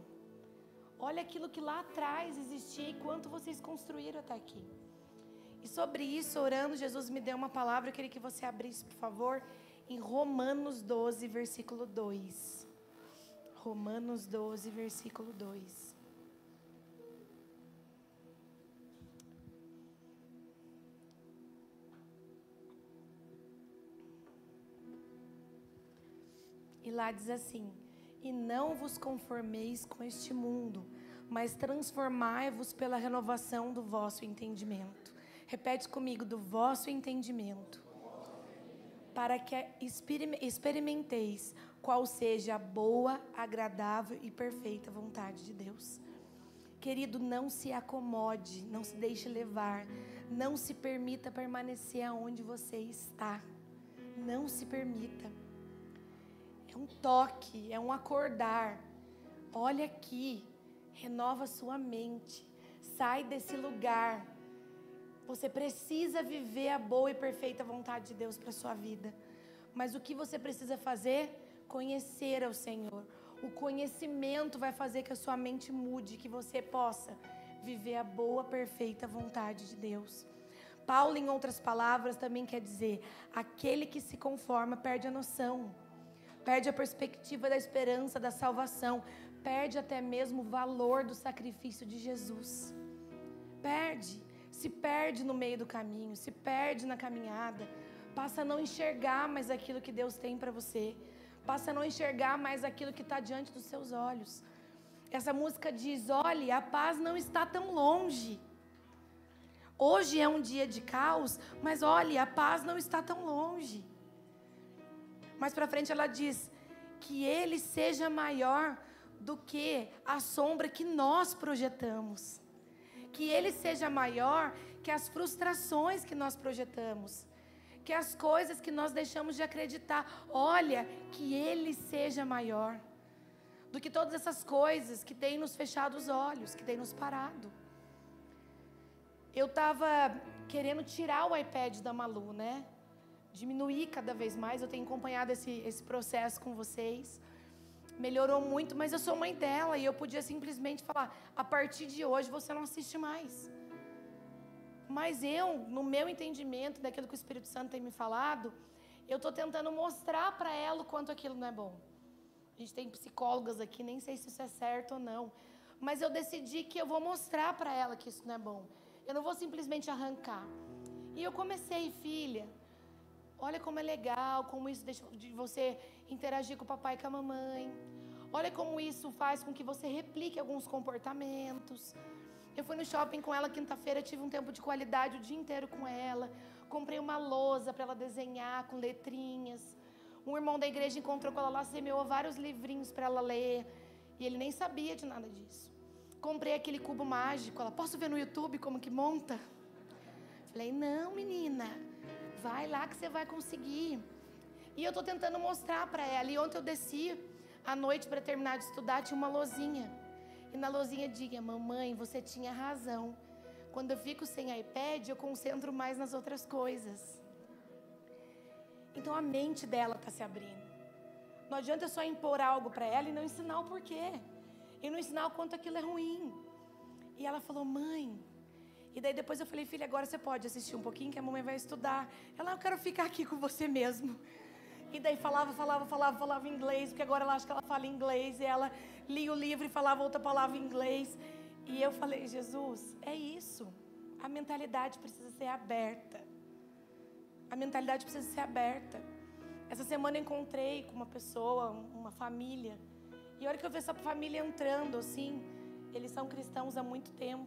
Olha 1.08 1.22
aquilo 1.22 1.48
que 1.48 1.60
lá 1.60 1.80
atrás 1.80 2.36
existia 2.38 2.88
e 2.90 2.94
quanto 2.94 3.28
vocês 3.28 3.58
construíram 3.60 4.20
até 4.20 4.34
aqui. 4.34 4.62
E 5.62 5.68
sobre 5.68 6.02
isso, 6.04 6.38
orando, 6.38 6.76
Jesus 6.76 7.08
me 7.08 7.20
deu 7.20 7.36
uma 7.36 7.48
palavra. 7.48 7.88
Eu 7.88 7.94
queria 7.94 8.10
que 8.10 8.18
você 8.18 8.44
abrisse, 8.44 8.84
por 8.84 8.98
favor, 9.04 9.42
em 9.88 9.98
Romanos 9.98 10.82
12, 10.82 11.26
versículo 11.26 11.86
2. 11.86 12.66
Romanos 13.56 14.26
12, 14.26 14.70
versículo 14.70 15.32
2. 15.32 15.94
E 26.82 26.90
lá 26.90 27.12
diz 27.12 27.28
assim: 27.30 27.70
E 28.22 28.32
não 28.32 28.74
vos 28.74 28.98
conformeis 28.98 29.84
com 29.84 30.02
este 30.02 30.32
mundo, 30.34 30.84
mas 31.28 31.54
transformai-vos 31.54 32.72
pela 32.72 32.96
renovação 32.96 33.72
do 33.72 33.82
vosso 33.82 34.24
entendimento. 34.24 35.14
Repete 35.46 35.88
comigo: 35.88 36.24
do 36.24 36.38
vosso 36.38 36.90
entendimento 36.90 37.90
para 39.14 39.38
que 39.38 39.66
experimenteis 40.40 41.54
qual 41.82 42.06
seja 42.06 42.54
a 42.54 42.58
boa, 42.58 43.20
agradável 43.36 44.18
e 44.22 44.30
perfeita 44.30 44.90
vontade 44.90 45.44
de 45.44 45.52
Deus. 45.52 46.00
Querido, 46.80 47.18
não 47.18 47.50
se 47.50 47.72
acomode, 47.72 48.64
não 48.66 48.82
se 48.82 48.96
deixe 48.96 49.28
levar, 49.28 49.86
não 50.30 50.56
se 50.56 50.72
permita 50.72 51.30
permanecer 51.30 52.04
aonde 52.04 52.42
você 52.42 52.78
está. 52.78 53.42
Não 54.16 54.48
se 54.48 54.64
permita. 54.64 55.30
É 56.72 56.76
um 56.76 56.86
toque, 56.86 57.72
é 57.72 57.78
um 57.78 57.92
acordar. 57.92 58.78
Olha 59.52 59.84
aqui, 59.84 60.44
renova 60.92 61.46
sua 61.46 61.76
mente. 61.76 62.46
Sai 62.96 63.24
desse 63.24 63.56
lugar 63.56 64.24
você 65.30 65.48
precisa 65.48 66.24
viver 66.24 66.70
a 66.70 66.78
boa 66.92 67.08
e 67.08 67.14
perfeita 67.14 67.62
vontade 67.62 68.08
de 68.08 68.14
Deus 68.14 68.36
para 68.36 68.50
sua 68.50 68.74
vida. 68.74 69.14
Mas 69.72 69.94
o 69.94 70.00
que 70.00 70.12
você 70.12 70.36
precisa 70.46 70.76
fazer? 70.76 71.22
Conhecer 71.68 72.42
ao 72.42 72.52
Senhor. 72.52 73.04
O 73.40 73.48
conhecimento 73.48 74.58
vai 74.58 74.72
fazer 74.72 75.04
que 75.04 75.12
a 75.12 75.20
sua 75.24 75.36
mente 75.36 75.70
mude, 75.70 76.16
que 76.16 76.28
você 76.28 76.60
possa 76.60 77.16
viver 77.62 77.94
a 77.94 78.02
boa, 78.02 78.42
perfeita 78.42 79.06
vontade 79.06 79.68
de 79.68 79.76
Deus. 79.76 80.26
Paulo, 80.84 81.16
em 81.16 81.28
outras 81.28 81.60
palavras, 81.60 82.16
também 82.16 82.44
quer 82.44 82.60
dizer: 82.60 83.00
aquele 83.32 83.86
que 83.86 84.00
se 84.00 84.16
conforma 84.16 84.76
perde 84.76 85.06
a 85.06 85.12
noção, 85.12 85.72
perde 86.44 86.68
a 86.68 86.72
perspectiva 86.72 87.48
da 87.48 87.56
esperança, 87.56 88.18
da 88.26 88.30
salvação, 88.30 89.02
perde 89.42 89.78
até 89.78 90.00
mesmo 90.00 90.42
o 90.42 90.50
valor 90.58 91.04
do 91.04 91.14
sacrifício 91.14 91.86
de 91.86 91.98
Jesus. 91.98 92.74
Perde, 93.62 94.22
se 94.50 94.68
perde 94.68 95.24
no 95.24 95.34
meio 95.34 95.58
do 95.58 95.66
caminho, 95.66 96.16
se 96.16 96.30
perde 96.30 96.86
na 96.86 96.96
caminhada, 96.96 97.66
passa 98.14 98.42
a 98.42 98.44
não 98.44 98.58
enxergar 98.60 99.28
mais 99.28 99.50
aquilo 99.50 99.80
que 99.80 99.92
Deus 99.92 100.16
tem 100.16 100.36
para 100.36 100.50
você, 100.50 100.96
passa 101.46 101.70
a 101.70 101.74
não 101.74 101.84
enxergar 101.84 102.36
mais 102.38 102.64
aquilo 102.64 102.92
que 102.92 103.02
está 103.02 103.20
diante 103.20 103.52
dos 103.52 103.64
seus 103.64 103.92
olhos. 103.92 104.42
Essa 105.10 105.32
música 105.32 105.72
diz: 105.72 106.08
olhe, 106.10 106.50
a 106.50 106.62
paz 106.62 106.98
não 106.98 107.16
está 107.16 107.44
tão 107.44 107.72
longe. 107.72 108.40
Hoje 109.78 110.20
é 110.20 110.28
um 110.28 110.40
dia 110.40 110.66
de 110.66 110.80
caos, 110.82 111.38
mas 111.62 111.82
olhe, 111.82 112.18
a 112.18 112.26
paz 112.26 112.62
não 112.62 112.76
está 112.76 113.02
tão 113.02 113.24
longe. 113.24 113.82
Mais 115.40 115.54
para 115.54 115.66
frente 115.66 115.90
ela 115.90 116.06
diz: 116.06 116.38
que 117.00 117.24
ele 117.24 117.58
seja 117.58 118.08
maior 118.10 118.76
do 119.18 119.36
que 119.36 119.88
a 120.04 120.20
sombra 120.20 120.68
que 120.68 120.84
nós 120.84 121.34
projetamos. 121.34 122.40
Que 123.12 123.24
ele 123.28 123.50
seja 123.50 123.88
maior 123.90 124.54
que 124.84 124.90
as 124.90 125.08
frustrações 125.08 126.04
que 126.04 126.14
nós 126.14 126.36
projetamos. 126.36 127.26
Que 127.84 127.92
as 127.92 128.14
coisas 128.14 128.60
que 128.60 128.70
nós 128.70 128.92
deixamos 128.92 129.34
de 129.36 129.42
acreditar. 129.42 130.02
Olha, 130.30 130.86
que 131.12 131.34
ele 131.34 131.72
seja 131.74 132.24
maior 132.24 132.78
do 133.72 133.80
que 133.80 133.90
todas 133.90 134.14
essas 134.14 134.42
coisas 134.42 135.02
que 135.02 135.14
têm 135.14 135.38
nos 135.38 135.54
fechado 135.54 135.96
os 135.96 136.08
olhos, 136.08 136.54
que 136.54 136.64
têm 136.64 136.76
nos 136.76 136.92
parado. 136.92 137.50
Eu 139.34 139.46
estava 139.46 139.88
querendo 140.48 140.82
tirar 140.82 141.26
o 141.30 141.36
iPad 141.36 141.78
da 141.80 141.92
Malu, 141.92 142.32
né? 142.32 142.64
Diminuir 143.32 143.86
cada 143.88 144.12
vez 144.12 144.36
mais. 144.36 144.62
Eu 144.62 144.68
tenho 144.68 144.84
acompanhado 144.84 145.30
esse, 145.32 145.50
esse 145.70 145.82
processo 145.82 146.40
com 146.40 146.54
vocês. 146.54 147.20
Melhorou 147.98 148.40
muito, 148.40 148.74
mas 148.74 148.92
eu 148.92 148.98
sou 148.98 149.14
mãe 149.14 149.34
dela 149.34 149.76
e 149.76 149.84
eu 149.84 149.92
podia 149.92 150.22
simplesmente 150.22 150.82
falar: 150.82 151.08
a 151.36 151.44
partir 151.44 151.86
de 151.86 152.04
hoje 152.04 152.30
você 152.30 152.52
não 152.52 152.62
assiste 152.62 152.96
mais. 152.96 153.50
Mas 154.88 155.22
eu, 155.22 155.58
no 155.76 155.84
meu 155.84 156.08
entendimento 156.08 156.80
daquilo 156.80 157.06
que 157.06 157.14
o 157.14 157.20
Espírito 157.22 157.46
Santo 157.46 157.70
tem 157.70 157.80
me 157.80 157.92
falado, 157.92 158.52
eu 159.08 159.18
estou 159.18 159.32
tentando 159.32 159.70
mostrar 159.70 160.36
para 160.38 160.52
ela 160.52 160.82
o 160.82 160.84
quanto 160.84 161.12
aquilo 161.12 161.34
não 161.34 161.46
é 161.46 161.52
bom. 161.52 161.72
A 162.56 162.58
gente 162.60 162.74
tem 162.74 162.90
psicólogas 162.90 163.60
aqui, 163.60 163.82
nem 163.82 164.00
sei 164.00 164.16
se 164.16 164.28
isso 164.28 164.42
é 164.42 164.48
certo 164.48 164.94
ou 164.94 165.00
não. 165.00 165.32
Mas 165.80 166.02
eu 166.02 166.10
decidi 166.10 166.62
que 166.62 166.78
eu 166.78 166.86
vou 166.86 167.00
mostrar 167.00 167.56
para 167.56 167.72
ela 167.72 167.96
que 167.96 168.08
isso 168.08 168.26
não 168.26 168.34
é 168.34 168.38
bom. 168.38 168.62
Eu 169.06 169.14
não 169.14 169.22
vou 169.22 169.34
simplesmente 169.34 169.90
arrancar. 169.90 170.46
E 171.14 171.22
eu 171.22 171.32
comecei, 171.32 171.90
filha. 172.02 172.46
Olha 173.40 173.58
como 173.58 173.78
é 173.78 173.82
legal, 173.82 174.44
como 174.44 174.68
isso 174.68 174.84
deixa 174.84 175.02
de 175.22 175.30
você 175.32 175.78
interagir 176.08 176.56
com 176.56 176.64
o 176.64 176.66
papai 176.66 176.94
e 176.94 176.98
com 176.98 177.06
a 177.06 177.10
mamãe. 177.10 177.72
Olha 178.32 178.50
como 178.50 178.78
isso 178.78 179.10
faz 179.10 179.42
com 179.42 179.52
que 179.52 179.64
você 179.70 179.86
replique 179.88 180.38
alguns 180.38 180.66
comportamentos. 180.66 181.94
Eu 182.56 182.64
fui 182.64 182.76
no 182.76 182.84
shopping 182.84 183.20
com 183.20 183.34
ela 183.34 183.48
quinta-feira, 183.48 184.02
tive 184.02 184.22
um 184.22 184.28
tempo 184.28 184.52
de 184.52 184.60
qualidade 184.60 185.16
o 185.16 185.20
dia 185.20 185.36
inteiro 185.36 185.66
com 185.66 185.86
ela. 185.86 186.30
Comprei 186.68 186.98
uma 186.98 187.16
lousa 187.16 187.72
para 187.72 187.84
ela 187.84 187.94
desenhar 187.94 188.68
com 188.68 188.76
letrinhas. 188.76 189.62
Um 190.26 190.36
irmão 190.36 190.58
da 190.58 190.66
igreja 190.66 190.98
encontrou 190.98 191.32
com 191.32 191.40
ela 191.40 191.48
lá, 191.48 191.64
semeou 191.64 192.04
vários 192.04 192.36
livrinhos 192.36 192.92
para 192.92 193.06
ela 193.06 193.20
ler. 193.20 193.66
E 194.18 194.26
ele 194.26 194.36
nem 194.36 194.52
sabia 194.52 194.94
de 194.94 195.06
nada 195.06 195.28
disso. 195.28 195.72
Comprei 196.20 196.54
aquele 196.54 196.78
cubo 196.78 197.04
mágico. 197.04 197.60
Ela, 197.62 197.70
posso 197.70 197.96
ver 197.96 198.10
no 198.10 198.18
YouTube 198.18 198.58
como 198.58 198.78
que 198.78 198.90
monta? 198.90 199.40
Falei, 200.52 200.70
não, 200.70 201.14
menina. 201.14 201.89
Vai 202.42 202.66
lá 202.66 202.82
que 202.88 202.96
você 202.96 203.08
vai 203.08 203.24
conseguir. 203.26 203.98
E 204.76 204.84
eu 204.84 204.90
estou 204.90 205.04
tentando 205.10 205.38
mostrar 205.38 205.86
para 205.92 206.04
ela. 206.06 206.30
E 206.30 206.38
ontem 206.38 206.58
eu 206.58 206.62
desci 206.62 207.06
à 207.64 207.74
noite 207.76 208.06
para 208.08 208.20
terminar 208.20 208.58
de 208.58 208.64
estudar, 208.64 209.02
tinha 209.02 209.16
uma 209.16 209.28
lozinha. 209.28 209.86
E 210.52 210.56
na 210.56 210.68
lozinha 210.68 211.08
diga, 211.08 211.40
mamãe, 211.40 211.94
você 211.94 212.20
tinha 212.20 212.52
razão. 212.52 213.16
Quando 213.72 213.90
eu 213.92 213.98
fico 214.06 214.24
sem 214.26 214.46
iPad, 214.60 215.08
eu 215.08 215.16
concentro 215.16 215.72
mais 215.72 215.96
nas 215.98 216.12
outras 216.12 216.44
coisas. 216.44 217.00
Então 218.94 219.14
a 219.14 219.22
mente 219.22 219.66
dela 219.66 219.96
está 219.96 220.10
se 220.10 220.22
abrindo. 220.22 220.60
Não 221.48 221.58
adianta 221.58 221.88
só 221.88 222.02
impor 222.02 222.40
algo 222.40 222.70
para 222.70 222.86
ela 222.86 223.08
e 223.08 223.12
não 223.12 223.24
ensinar 223.24 223.58
o 223.60 223.64
porquê. 223.64 224.12
E 224.82 224.88
não 224.90 224.98
ensinar 224.98 225.26
o 225.26 225.30
quanto 225.30 225.54
aquilo 225.54 225.78
é 225.78 225.80
ruim. 225.80 226.32
E 227.18 227.26
ela 227.26 227.40
falou, 227.40 227.64
mãe. 227.64 228.18
E 228.94 229.00
daí 229.00 229.12
depois 229.12 229.38
eu 229.40 229.46
falei, 229.46 229.64
filha, 229.64 229.84
agora 229.84 230.04
você 230.06 230.18
pode 230.18 230.46
assistir 230.46 230.74
um 230.76 230.82
pouquinho 230.82 231.12
que 231.12 231.18
a 231.18 231.22
mamãe 231.22 231.42
vai 231.42 231.54
estudar. 231.54 232.10
Ela, 232.38 232.52
eu 232.52 232.58
quero 232.58 232.76
ficar 232.78 233.04
aqui 233.04 233.24
com 233.24 233.36
você 233.36 233.68
mesmo. 233.68 234.18
E 234.92 234.98
daí 234.98 235.16
falava, 235.16 235.52
falava, 235.52 235.86
falava, 235.86 236.18
falava 236.18 236.48
inglês, 236.48 236.90
porque 236.90 237.02
agora 237.02 237.24
ela 237.24 237.34
acha 237.34 237.46
que 237.46 237.52
ela 237.52 237.62
fala 237.62 237.86
inglês. 237.86 238.40
E 238.40 238.44
ela 238.44 238.70
lia 239.08 239.32
o 239.32 239.36
livro 239.36 239.64
e 239.64 239.68
falava 239.68 240.02
outra 240.02 240.20
palavra 240.20 240.56
em 240.56 240.64
inglês. 240.64 241.16
E 241.66 241.80
eu 241.80 241.92
falei, 241.92 242.26
Jesus, 242.26 242.96
é 243.02 243.14
isso. 243.14 243.66
A 244.20 244.28
mentalidade 244.28 244.98
precisa 244.98 245.30
ser 245.30 245.46
aberta. 245.46 246.20
A 247.48 247.56
mentalidade 247.56 248.04
precisa 248.04 248.28
ser 248.34 248.40
aberta. 248.40 249.00
Essa 249.68 249.84
semana 249.84 250.18
eu 250.18 250.22
encontrei 250.22 250.82
com 250.82 250.94
uma 250.96 251.06
pessoa, 251.06 251.70
uma 251.94 252.10
família. 252.10 252.76
E 253.40 253.46
a 253.46 253.48
hora 253.48 253.58
que 253.58 253.64
eu 253.64 253.70
vi 253.70 253.78
essa 253.78 253.94
família 253.94 254.44
entrando, 254.44 254.98
assim, 254.98 255.40
eles 255.94 256.10
são 256.10 256.26
cristãos 256.26 256.76
há 256.76 256.82
muito 256.82 257.10
tempo. 257.12 257.46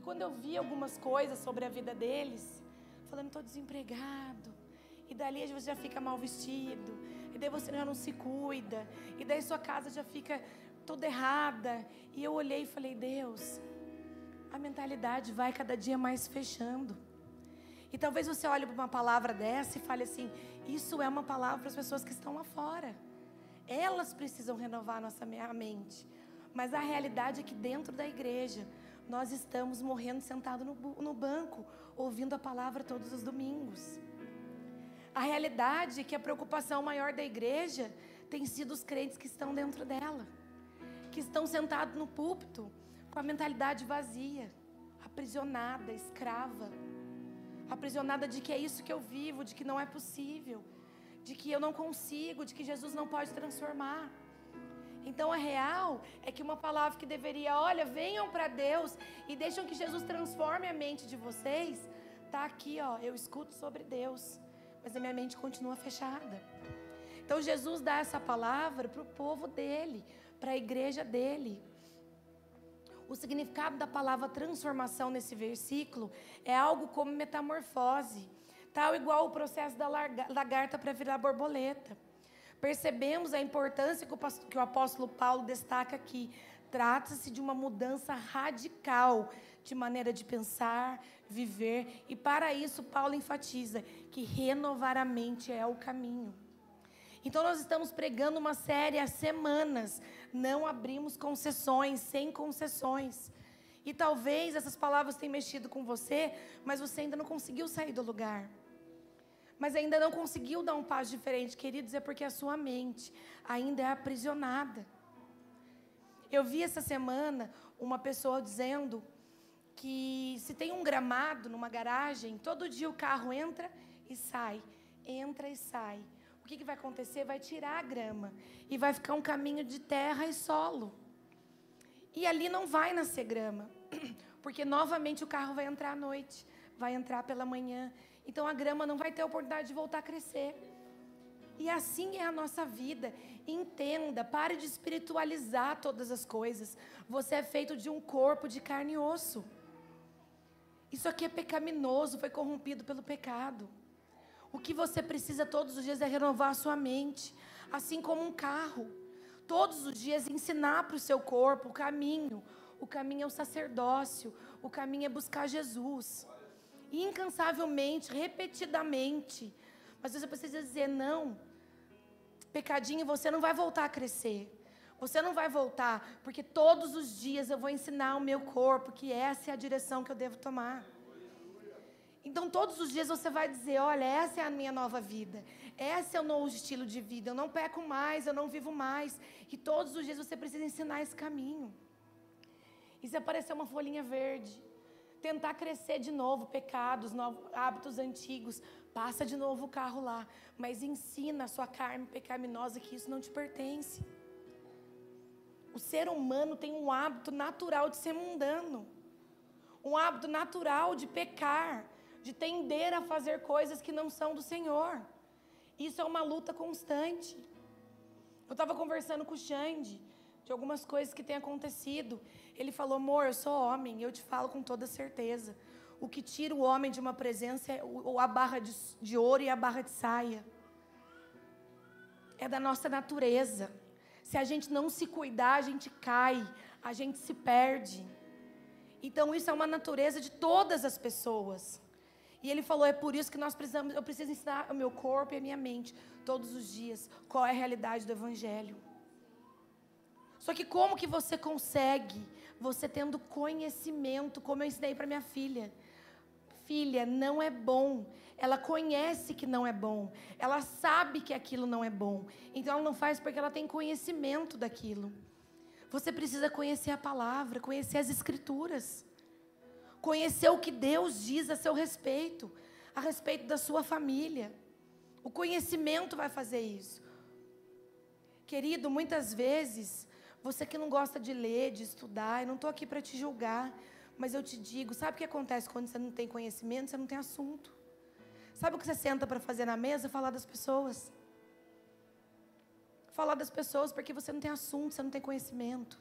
E 0.00 0.02
quando 0.02 0.22
eu 0.22 0.30
vi 0.30 0.56
algumas 0.56 0.96
coisas 0.96 1.38
sobre 1.40 1.62
a 1.62 1.68
vida 1.68 1.94
deles, 1.94 2.42
falando, 3.10 3.26
estou 3.26 3.42
desempregado. 3.42 4.48
E 5.10 5.14
dali 5.14 5.46
você 5.46 5.66
já 5.66 5.76
fica 5.76 6.00
mal 6.00 6.16
vestido. 6.16 6.92
E 7.34 7.38
daí 7.38 7.50
você 7.50 7.70
já 7.70 7.84
não 7.84 7.94
se 7.94 8.10
cuida. 8.12 8.88
E 9.18 9.26
daí 9.26 9.42
sua 9.42 9.58
casa 9.58 9.90
já 9.90 10.02
fica 10.02 10.40
toda 10.86 11.04
errada. 11.04 11.86
E 12.16 12.24
eu 12.24 12.32
olhei 12.32 12.62
e 12.62 12.66
falei, 12.66 12.94
Deus, 12.94 13.60
a 14.50 14.58
mentalidade 14.58 15.32
vai 15.32 15.52
cada 15.52 15.76
dia 15.76 15.98
mais 15.98 16.26
fechando. 16.26 16.96
E 17.92 17.98
talvez 17.98 18.26
você 18.26 18.46
olhe 18.46 18.64
para 18.64 18.72
uma 18.72 18.88
palavra 18.88 19.34
dessa 19.34 19.76
e 19.76 19.82
fale 19.82 20.04
assim: 20.04 20.30
isso 20.66 21.02
é 21.02 21.08
uma 21.10 21.22
palavra 21.22 21.58
para 21.58 21.68
as 21.68 21.76
pessoas 21.76 22.02
que 22.02 22.12
estão 22.12 22.32
lá 22.36 22.44
fora. 22.44 22.96
Elas 23.68 24.14
precisam 24.14 24.56
renovar 24.56 24.96
a 24.96 25.02
nossa 25.02 25.26
mente. 25.26 26.06
Mas 26.54 26.72
a 26.72 26.80
realidade 26.80 27.40
é 27.40 27.44
que 27.44 27.54
dentro 27.54 27.92
da 27.92 28.08
igreja, 28.08 28.66
nós 29.14 29.32
estamos 29.32 29.82
morrendo 29.90 30.20
sentado 30.20 30.64
no, 30.64 30.74
no 31.06 31.12
banco, 31.26 31.66
ouvindo 31.96 32.34
a 32.34 32.38
palavra 32.38 32.82
todos 32.92 33.12
os 33.12 33.22
domingos. 33.22 33.82
A 35.14 35.22
realidade 35.30 36.00
é 36.00 36.04
que 36.04 36.14
a 36.14 36.24
preocupação 36.26 36.80
maior 36.90 37.12
da 37.12 37.24
igreja 37.32 37.92
tem 38.34 38.46
sido 38.46 38.70
os 38.70 38.82
crentes 38.90 39.18
que 39.18 39.26
estão 39.26 39.54
dentro 39.60 39.84
dela, 39.84 40.24
que 41.12 41.20
estão 41.26 41.44
sentados 41.56 41.94
no 42.02 42.06
púlpito 42.06 42.70
com 43.10 43.18
a 43.18 43.22
mentalidade 43.30 43.84
vazia, 43.84 44.46
aprisionada, 45.04 45.92
escrava 45.92 46.68
aprisionada 47.76 48.26
de 48.32 48.40
que 48.44 48.52
é 48.56 48.58
isso 48.66 48.84
que 48.86 48.92
eu 48.96 49.00
vivo, 49.00 49.44
de 49.48 49.54
que 49.58 49.64
não 49.70 49.78
é 49.84 49.86
possível, 49.96 50.60
de 51.26 51.34
que 51.40 51.50
eu 51.54 51.60
não 51.64 51.72
consigo, 51.72 52.44
de 52.48 52.54
que 52.56 52.64
Jesus 52.70 52.92
não 53.00 53.06
pode 53.14 53.32
transformar. 53.40 54.02
Então 55.04 55.32
a 55.32 55.36
real 55.36 56.02
é 56.22 56.30
que 56.30 56.42
uma 56.42 56.56
palavra 56.56 56.98
que 56.98 57.06
deveria, 57.06 57.58
olha, 57.58 57.84
venham 57.84 58.30
para 58.30 58.48
Deus 58.48 58.96
e 59.28 59.34
deixam 59.34 59.64
que 59.64 59.74
Jesus 59.74 60.02
transforme 60.02 60.66
a 60.66 60.72
mente 60.72 61.06
de 61.06 61.16
vocês, 61.16 61.88
tá 62.30 62.44
aqui, 62.44 62.80
ó, 62.80 62.98
eu 62.98 63.14
escuto 63.14 63.52
sobre 63.54 63.82
Deus, 63.82 64.40
mas 64.82 64.94
a 64.94 65.00
minha 65.00 65.14
mente 65.14 65.36
continua 65.36 65.76
fechada. 65.76 66.42
Então 67.24 67.40
Jesus 67.40 67.80
dá 67.80 67.98
essa 67.98 68.20
palavra 68.20 68.88
para 68.88 69.02
o 69.02 69.06
povo 69.06 69.46
dele, 69.46 70.04
para 70.38 70.52
a 70.52 70.56
igreja 70.56 71.04
dele. 71.04 71.62
O 73.08 73.16
significado 73.16 73.76
da 73.76 73.86
palavra 73.86 74.28
transformação 74.28 75.10
nesse 75.10 75.34
versículo 75.34 76.12
é 76.44 76.56
algo 76.56 76.88
como 76.88 77.10
metamorfose, 77.10 78.30
tal 78.72 78.94
igual 78.94 79.26
o 79.26 79.30
processo 79.30 79.76
da 79.76 79.88
lagarta 80.28 80.78
para 80.78 80.92
virar 80.92 81.18
borboleta. 81.18 81.96
Percebemos 82.60 83.32
a 83.32 83.40
importância 83.40 84.06
que 84.06 84.58
o 84.58 84.60
apóstolo 84.60 85.08
Paulo 85.08 85.44
destaca 85.44 85.96
aqui. 85.96 86.30
Trata-se 86.70 87.30
de 87.30 87.40
uma 87.40 87.54
mudança 87.54 88.14
radical 88.14 89.30
de 89.64 89.74
maneira 89.74 90.12
de 90.12 90.24
pensar, 90.24 91.02
viver, 91.28 92.04
e 92.08 92.16
para 92.16 92.52
isso 92.52 92.82
Paulo 92.82 93.14
enfatiza 93.14 93.82
que 94.10 94.24
renovar 94.24 94.96
a 94.96 95.04
mente 95.04 95.52
é 95.52 95.64
o 95.66 95.74
caminho. 95.74 96.34
Então 97.24 97.42
nós 97.42 97.60
estamos 97.60 97.92
pregando 97.92 98.38
uma 98.38 98.54
série 98.54 98.98
há 98.98 99.06
semanas. 99.06 100.00
Não 100.32 100.66
abrimos 100.66 101.16
concessões, 101.16 102.00
sem 102.00 102.32
concessões. 102.32 103.30
E 103.84 103.92
talvez 103.92 104.54
essas 104.54 104.76
palavras 104.76 105.16
tenham 105.16 105.32
mexido 105.32 105.68
com 105.68 105.84
você, 105.84 106.32
mas 106.64 106.80
você 106.80 107.02
ainda 107.02 107.16
não 107.16 107.24
conseguiu 107.24 107.68
sair 107.68 107.92
do 107.92 108.02
lugar. 108.02 108.48
Mas 109.60 109.76
ainda 109.76 110.00
não 110.00 110.10
conseguiu 110.10 110.62
dar 110.62 110.74
um 110.74 110.82
passo 110.82 111.10
diferente, 111.10 111.56
queridos, 111.56 111.92
é 111.92 112.00
porque 112.00 112.24
a 112.24 112.30
sua 112.30 112.56
mente 112.56 113.12
ainda 113.44 113.82
é 113.82 113.86
aprisionada. 113.86 114.86
Eu 116.32 116.42
vi 116.42 116.62
essa 116.62 116.80
semana 116.80 117.52
uma 117.78 117.98
pessoa 117.98 118.40
dizendo 118.40 119.04
que 119.76 120.36
se 120.38 120.54
tem 120.54 120.72
um 120.72 120.82
gramado 120.82 121.50
numa 121.50 121.68
garagem, 121.68 122.38
todo 122.38 122.70
dia 122.70 122.88
o 122.88 122.94
carro 122.94 123.32
entra 123.32 123.70
e 124.08 124.16
sai, 124.16 124.62
entra 125.04 125.46
e 125.48 125.56
sai. 125.56 126.02
O 126.42 126.46
que, 126.46 126.56
que 126.56 126.64
vai 126.64 126.74
acontecer? 126.74 127.24
Vai 127.24 127.38
tirar 127.38 127.78
a 127.78 127.82
grama 127.82 128.32
e 128.68 128.78
vai 128.78 128.94
ficar 128.94 129.12
um 129.12 129.22
caminho 129.22 129.62
de 129.62 129.78
terra 129.78 130.26
e 130.26 130.32
solo. 130.32 130.94
E 132.14 132.26
ali 132.26 132.48
não 132.48 132.66
vai 132.66 132.94
nascer 132.94 133.24
grama, 133.24 133.70
porque 134.42 134.64
novamente 134.64 135.22
o 135.22 135.26
carro 135.26 135.54
vai 135.54 135.66
entrar 135.66 135.92
à 135.92 135.96
noite, 135.96 136.46
vai 136.78 136.94
entrar 136.94 137.22
pela 137.24 137.44
manhã. 137.44 137.92
Então 138.30 138.46
a 138.46 138.52
grama 138.52 138.86
não 138.86 138.96
vai 138.96 139.10
ter 139.10 139.24
oportunidade 139.24 139.66
de 139.68 139.74
voltar 139.74 139.98
a 139.98 140.08
crescer. 140.10 140.50
E 141.58 141.68
assim 141.68 142.08
é 142.18 142.24
a 142.24 142.30
nossa 142.40 142.64
vida. 142.64 143.12
Entenda, 143.44 144.22
pare 144.22 144.54
de 144.56 144.66
espiritualizar 144.72 145.80
todas 145.86 146.12
as 146.16 146.24
coisas. 146.24 146.78
Você 147.08 147.34
é 147.34 147.42
feito 147.42 147.76
de 147.76 147.88
um 147.90 148.00
corpo 148.00 148.46
de 148.54 148.60
carne 148.60 148.92
e 148.92 148.98
osso. 148.98 149.44
Isso 150.92 151.08
aqui 151.08 151.24
é 151.24 151.28
pecaminoso, 151.40 152.20
foi 152.20 152.30
corrompido 152.30 152.84
pelo 152.84 153.02
pecado. 153.02 153.68
O 154.52 154.60
que 154.60 154.72
você 154.72 155.02
precisa 155.02 155.44
todos 155.44 155.76
os 155.76 155.84
dias 155.84 156.00
é 156.00 156.06
renovar 156.06 156.50
a 156.50 156.60
sua 156.62 156.76
mente, 156.76 157.34
assim 157.72 158.00
como 158.00 158.22
um 158.22 158.32
carro. 158.32 158.86
Todos 159.48 159.84
os 159.86 159.98
dias 159.98 160.28
ensinar 160.28 160.86
para 160.86 160.96
o 160.96 161.04
seu 161.08 161.18
corpo 161.18 161.70
o 161.70 161.78
caminho. 161.84 162.40
O 162.78 162.86
caminho 162.86 163.24
é 163.24 163.26
o 163.26 163.36
sacerdócio, 163.40 164.32
o 164.62 164.70
caminho 164.70 165.06
é 165.06 165.16
buscar 165.20 165.48
Jesus. 165.48 166.28
Incansavelmente, 166.92 168.12
repetidamente. 168.12 169.52
Mas 170.02 170.12
você 170.12 170.26
precisa 170.26 170.62
dizer 170.62 170.88
não 170.88 171.36
pecadinho, 172.52 173.06
você 173.06 173.30
não 173.30 173.40
vai 173.40 173.54
voltar 173.54 173.84
a 173.84 173.88
crescer. 173.88 174.40
Você 174.98 175.22
não 175.22 175.32
vai 175.32 175.48
voltar, 175.48 176.20
porque 176.22 176.42
todos 176.42 176.94
os 176.94 177.18
dias 177.18 177.48
eu 177.48 177.56
vou 177.56 177.70
ensinar 177.70 178.16
o 178.16 178.20
meu 178.20 178.40
corpo 178.40 178.92
que 178.92 179.10
essa 179.10 179.50
é 179.50 179.52
a 179.54 179.56
direção 179.56 180.04
que 180.04 180.12
eu 180.12 180.16
devo 180.16 180.36
tomar. 180.36 180.84
Então, 182.22 182.50
todos 182.50 182.78
os 182.78 182.90
dias 182.92 183.08
você 183.08 183.30
vai 183.30 183.48
dizer: 183.48 183.80
olha, 183.80 184.04
essa 184.04 184.42
é 184.42 184.44
a 184.44 184.50
minha 184.50 184.70
nova 184.70 185.00
vida, 185.00 185.42
esse 185.78 186.14
é 186.18 186.20
o 186.20 186.22
novo 186.22 186.48
estilo 186.48 186.84
de 186.84 187.00
vida. 187.00 187.30
Eu 187.30 187.34
não 187.34 187.48
peco 187.48 187.80
mais, 187.80 188.26
eu 188.26 188.34
não 188.34 188.46
vivo 188.46 188.70
mais. 188.70 189.18
E 189.50 189.56
todos 189.56 189.96
os 189.96 190.04
dias 190.04 190.18
você 190.18 190.36
precisa 190.36 190.62
ensinar 190.62 191.00
esse 191.00 191.14
caminho. 191.14 191.72
E 193.02 193.08
se 193.08 193.16
aparecer 193.16 193.54
uma 193.54 193.64
folhinha 193.64 194.02
verde, 194.02 194.52
tentar 195.20 195.54
crescer 195.54 195.98
de 195.98 196.10
novo 196.10 196.46
pecados, 196.46 197.12
novos, 197.12 197.42
hábitos 197.52 197.98
antigos, 197.98 198.62
passa 198.92 199.24
de 199.24 199.36
novo 199.36 199.66
o 199.66 199.68
carro 199.68 200.00
lá, 200.00 200.26
mas 200.56 200.82
ensina 200.82 201.44
a 201.44 201.48
sua 201.48 201.66
carne 201.66 202.06
pecaminosa 202.06 202.80
que 202.80 202.94
isso 202.96 203.10
não 203.10 203.20
te 203.20 203.30
pertence. 203.30 204.04
O 205.72 205.78
ser 205.78 206.08
humano 206.08 206.56
tem 206.56 206.72
um 206.74 206.90
hábito 206.90 207.30
natural 207.30 207.88
de 207.88 207.96
ser 207.96 208.12
mundano, 208.12 208.86
um 209.84 209.96
hábito 209.96 210.28
natural 210.28 210.94
de 210.94 211.06
pecar, 211.06 211.84
de 212.22 212.32
tender 212.32 212.92
a 212.92 213.02
fazer 213.02 213.42
coisas 213.42 213.80
que 213.80 213.92
não 213.92 214.10
são 214.10 214.34
do 214.34 214.42
Senhor. 214.42 215.00
Isso 215.78 216.00
é 216.00 216.04
uma 216.04 216.22
luta 216.22 216.52
constante. 216.52 217.36
Eu 218.48 218.52
estava 218.52 218.74
conversando 218.74 219.24
com 219.24 219.34
o 219.34 219.42
Xande 219.48 220.00
de 220.50 220.52
algumas 220.52 220.84
coisas 220.84 221.14
que 221.14 221.22
têm 221.22 221.36
acontecido. 221.36 222.20
Ele 222.60 222.72
falou: 222.72 222.96
amor, 222.96 223.26
eu 223.26 223.32
sou 223.32 223.52
homem, 223.52 224.02
eu 224.02 224.10
te 224.10 224.22
falo 224.30 224.48
com 224.54 224.60
toda 224.70 224.84
certeza. 224.84 225.56
O 226.04 226.08
que 226.08 226.20
tira 226.20 226.52
o 226.52 226.62
homem 226.68 226.90
de 226.90 226.98
uma 227.04 227.14
presença 227.22 227.72
é 227.72 227.80
a 228.18 228.26
barra 228.26 228.58
de, 228.58 228.74
de 229.00 229.16
ouro 229.16 229.44
e 229.44 229.48
a 229.48 229.54
barra 229.54 229.82
de 229.82 229.92
saia. 229.92 230.44
É 232.36 232.48
da 232.48 232.58
nossa 232.58 232.88
natureza. 232.88 233.70
Se 234.24 234.36
a 234.36 234.42
gente 234.50 234.72
não 234.72 234.88
se 234.96 235.06
cuidar, 235.06 235.54
a 235.54 235.60
gente 235.68 235.88
cai, 236.08 236.36
a 236.82 236.92
gente 236.92 237.18
se 237.18 237.32
perde. 237.32 238.04
Então 239.00 239.32
isso 239.32 239.48
é 239.50 239.52
uma 239.52 239.68
natureza 239.68 240.20
de 240.20 240.32
todas 240.32 240.84
as 240.84 240.98
pessoas. 240.98 241.80
E 242.42 242.50
ele 242.50 242.62
falou: 242.70 242.84
é 242.84 242.92
por 242.92 243.14
isso 243.14 243.30
que 243.30 243.38
nós 243.38 243.54
precisamos, 243.54 243.94
eu 243.94 244.02
preciso 244.02 244.32
ensinar 244.32 244.66
o 244.68 244.74
meu 244.74 244.90
corpo 244.90 245.32
e 245.32 245.36
a 245.36 245.40
minha 245.40 245.56
mente 245.56 245.94
todos 246.24 246.52
os 246.56 246.72
dias 246.72 247.08
qual 247.28 247.46
é 247.46 247.50
a 247.50 247.60
realidade 247.62 248.04
do 248.04 248.10
Evangelho. 248.18 248.89
Só 250.50 250.54
que 250.54 250.64
como 250.64 250.96
que 250.96 251.06
você 251.06 251.38
consegue? 251.38 252.20
Você 252.60 252.88
tendo 252.88 253.18
conhecimento, 253.18 254.40
como 254.40 254.62
eu 254.62 254.66
ensinei 254.66 254.94
para 254.96 255.06
minha 255.06 255.20
filha 255.20 255.70
filha, 256.70 257.04
não 257.04 257.42
é 257.42 257.50
bom. 257.50 258.06
Ela 258.38 258.56
conhece 258.56 259.34
que 259.34 259.44
não 259.54 259.66
é 259.66 259.72
bom. 259.72 260.12
Ela 260.38 260.60
sabe 260.60 261.20
que 261.20 261.34
aquilo 261.34 261.66
não 261.66 261.82
é 261.84 261.90
bom. 261.90 262.26
Então 262.54 262.74
ela 262.74 262.82
não 262.88 262.94
faz 262.94 263.18
porque 263.18 263.40
ela 263.40 263.50
tem 263.50 263.66
conhecimento 263.66 264.56
daquilo. 264.56 265.12
Você 265.90 266.12
precisa 266.12 266.48
conhecer 266.48 266.92
a 266.92 266.96
palavra, 266.96 267.58
conhecer 267.58 267.98
as 267.98 268.08
escrituras. 268.08 269.04
Conhecer 270.00 270.48
o 270.48 270.58
que 270.58 270.70
Deus 270.70 271.24
diz 271.24 271.50
a 271.50 271.56
seu 271.56 271.74
respeito, 271.74 272.50
a 272.94 273.00
respeito 273.00 273.46
da 273.46 273.58
sua 273.58 273.82
família. 273.82 274.52
O 275.24 275.30
conhecimento 275.30 276.16
vai 276.16 276.28
fazer 276.28 276.60
isso. 276.60 277.02
Querido, 278.46 278.88
muitas 278.88 279.34
vezes, 279.34 280.06
você 280.42 280.64
que 280.64 280.78
não 280.78 280.88
gosta 280.88 281.18
de 281.20 281.32
ler, 281.32 281.70
de 281.70 281.82
estudar, 281.82 282.42
eu 282.42 282.46
não 282.46 282.54
estou 282.54 282.70
aqui 282.70 282.86
para 282.86 283.00
te 283.00 283.16
julgar, 283.16 283.72
mas 284.16 284.34
eu 284.34 284.42
te 284.42 284.56
digo, 284.58 284.92
sabe 284.94 285.12
o 285.14 285.18
que 285.18 285.24
acontece 285.24 285.68
quando 285.68 285.88
você 285.88 285.98
não 285.98 286.10
tem 286.10 286.26
conhecimento? 286.26 286.90
Você 286.90 286.96
não 286.96 287.06
tem 287.06 287.18
assunto. 287.18 287.70
Sabe 288.54 288.76
o 288.76 288.78
que 288.78 288.86
você 288.86 288.94
senta 288.94 289.26
para 289.26 289.40
fazer 289.40 289.64
na 289.64 289.76
mesa? 289.76 290.08
Falar 290.08 290.30
das 290.30 290.44
pessoas. 290.44 291.10
Falar 293.12 293.34
das 293.34 293.50
pessoas 293.50 293.92
porque 293.92 294.12
você 294.12 294.32
não 294.32 294.40
tem 294.40 294.50
assunto, 294.50 294.94
você 294.94 295.02
não 295.02 295.10
tem 295.10 295.20
conhecimento. 295.20 295.98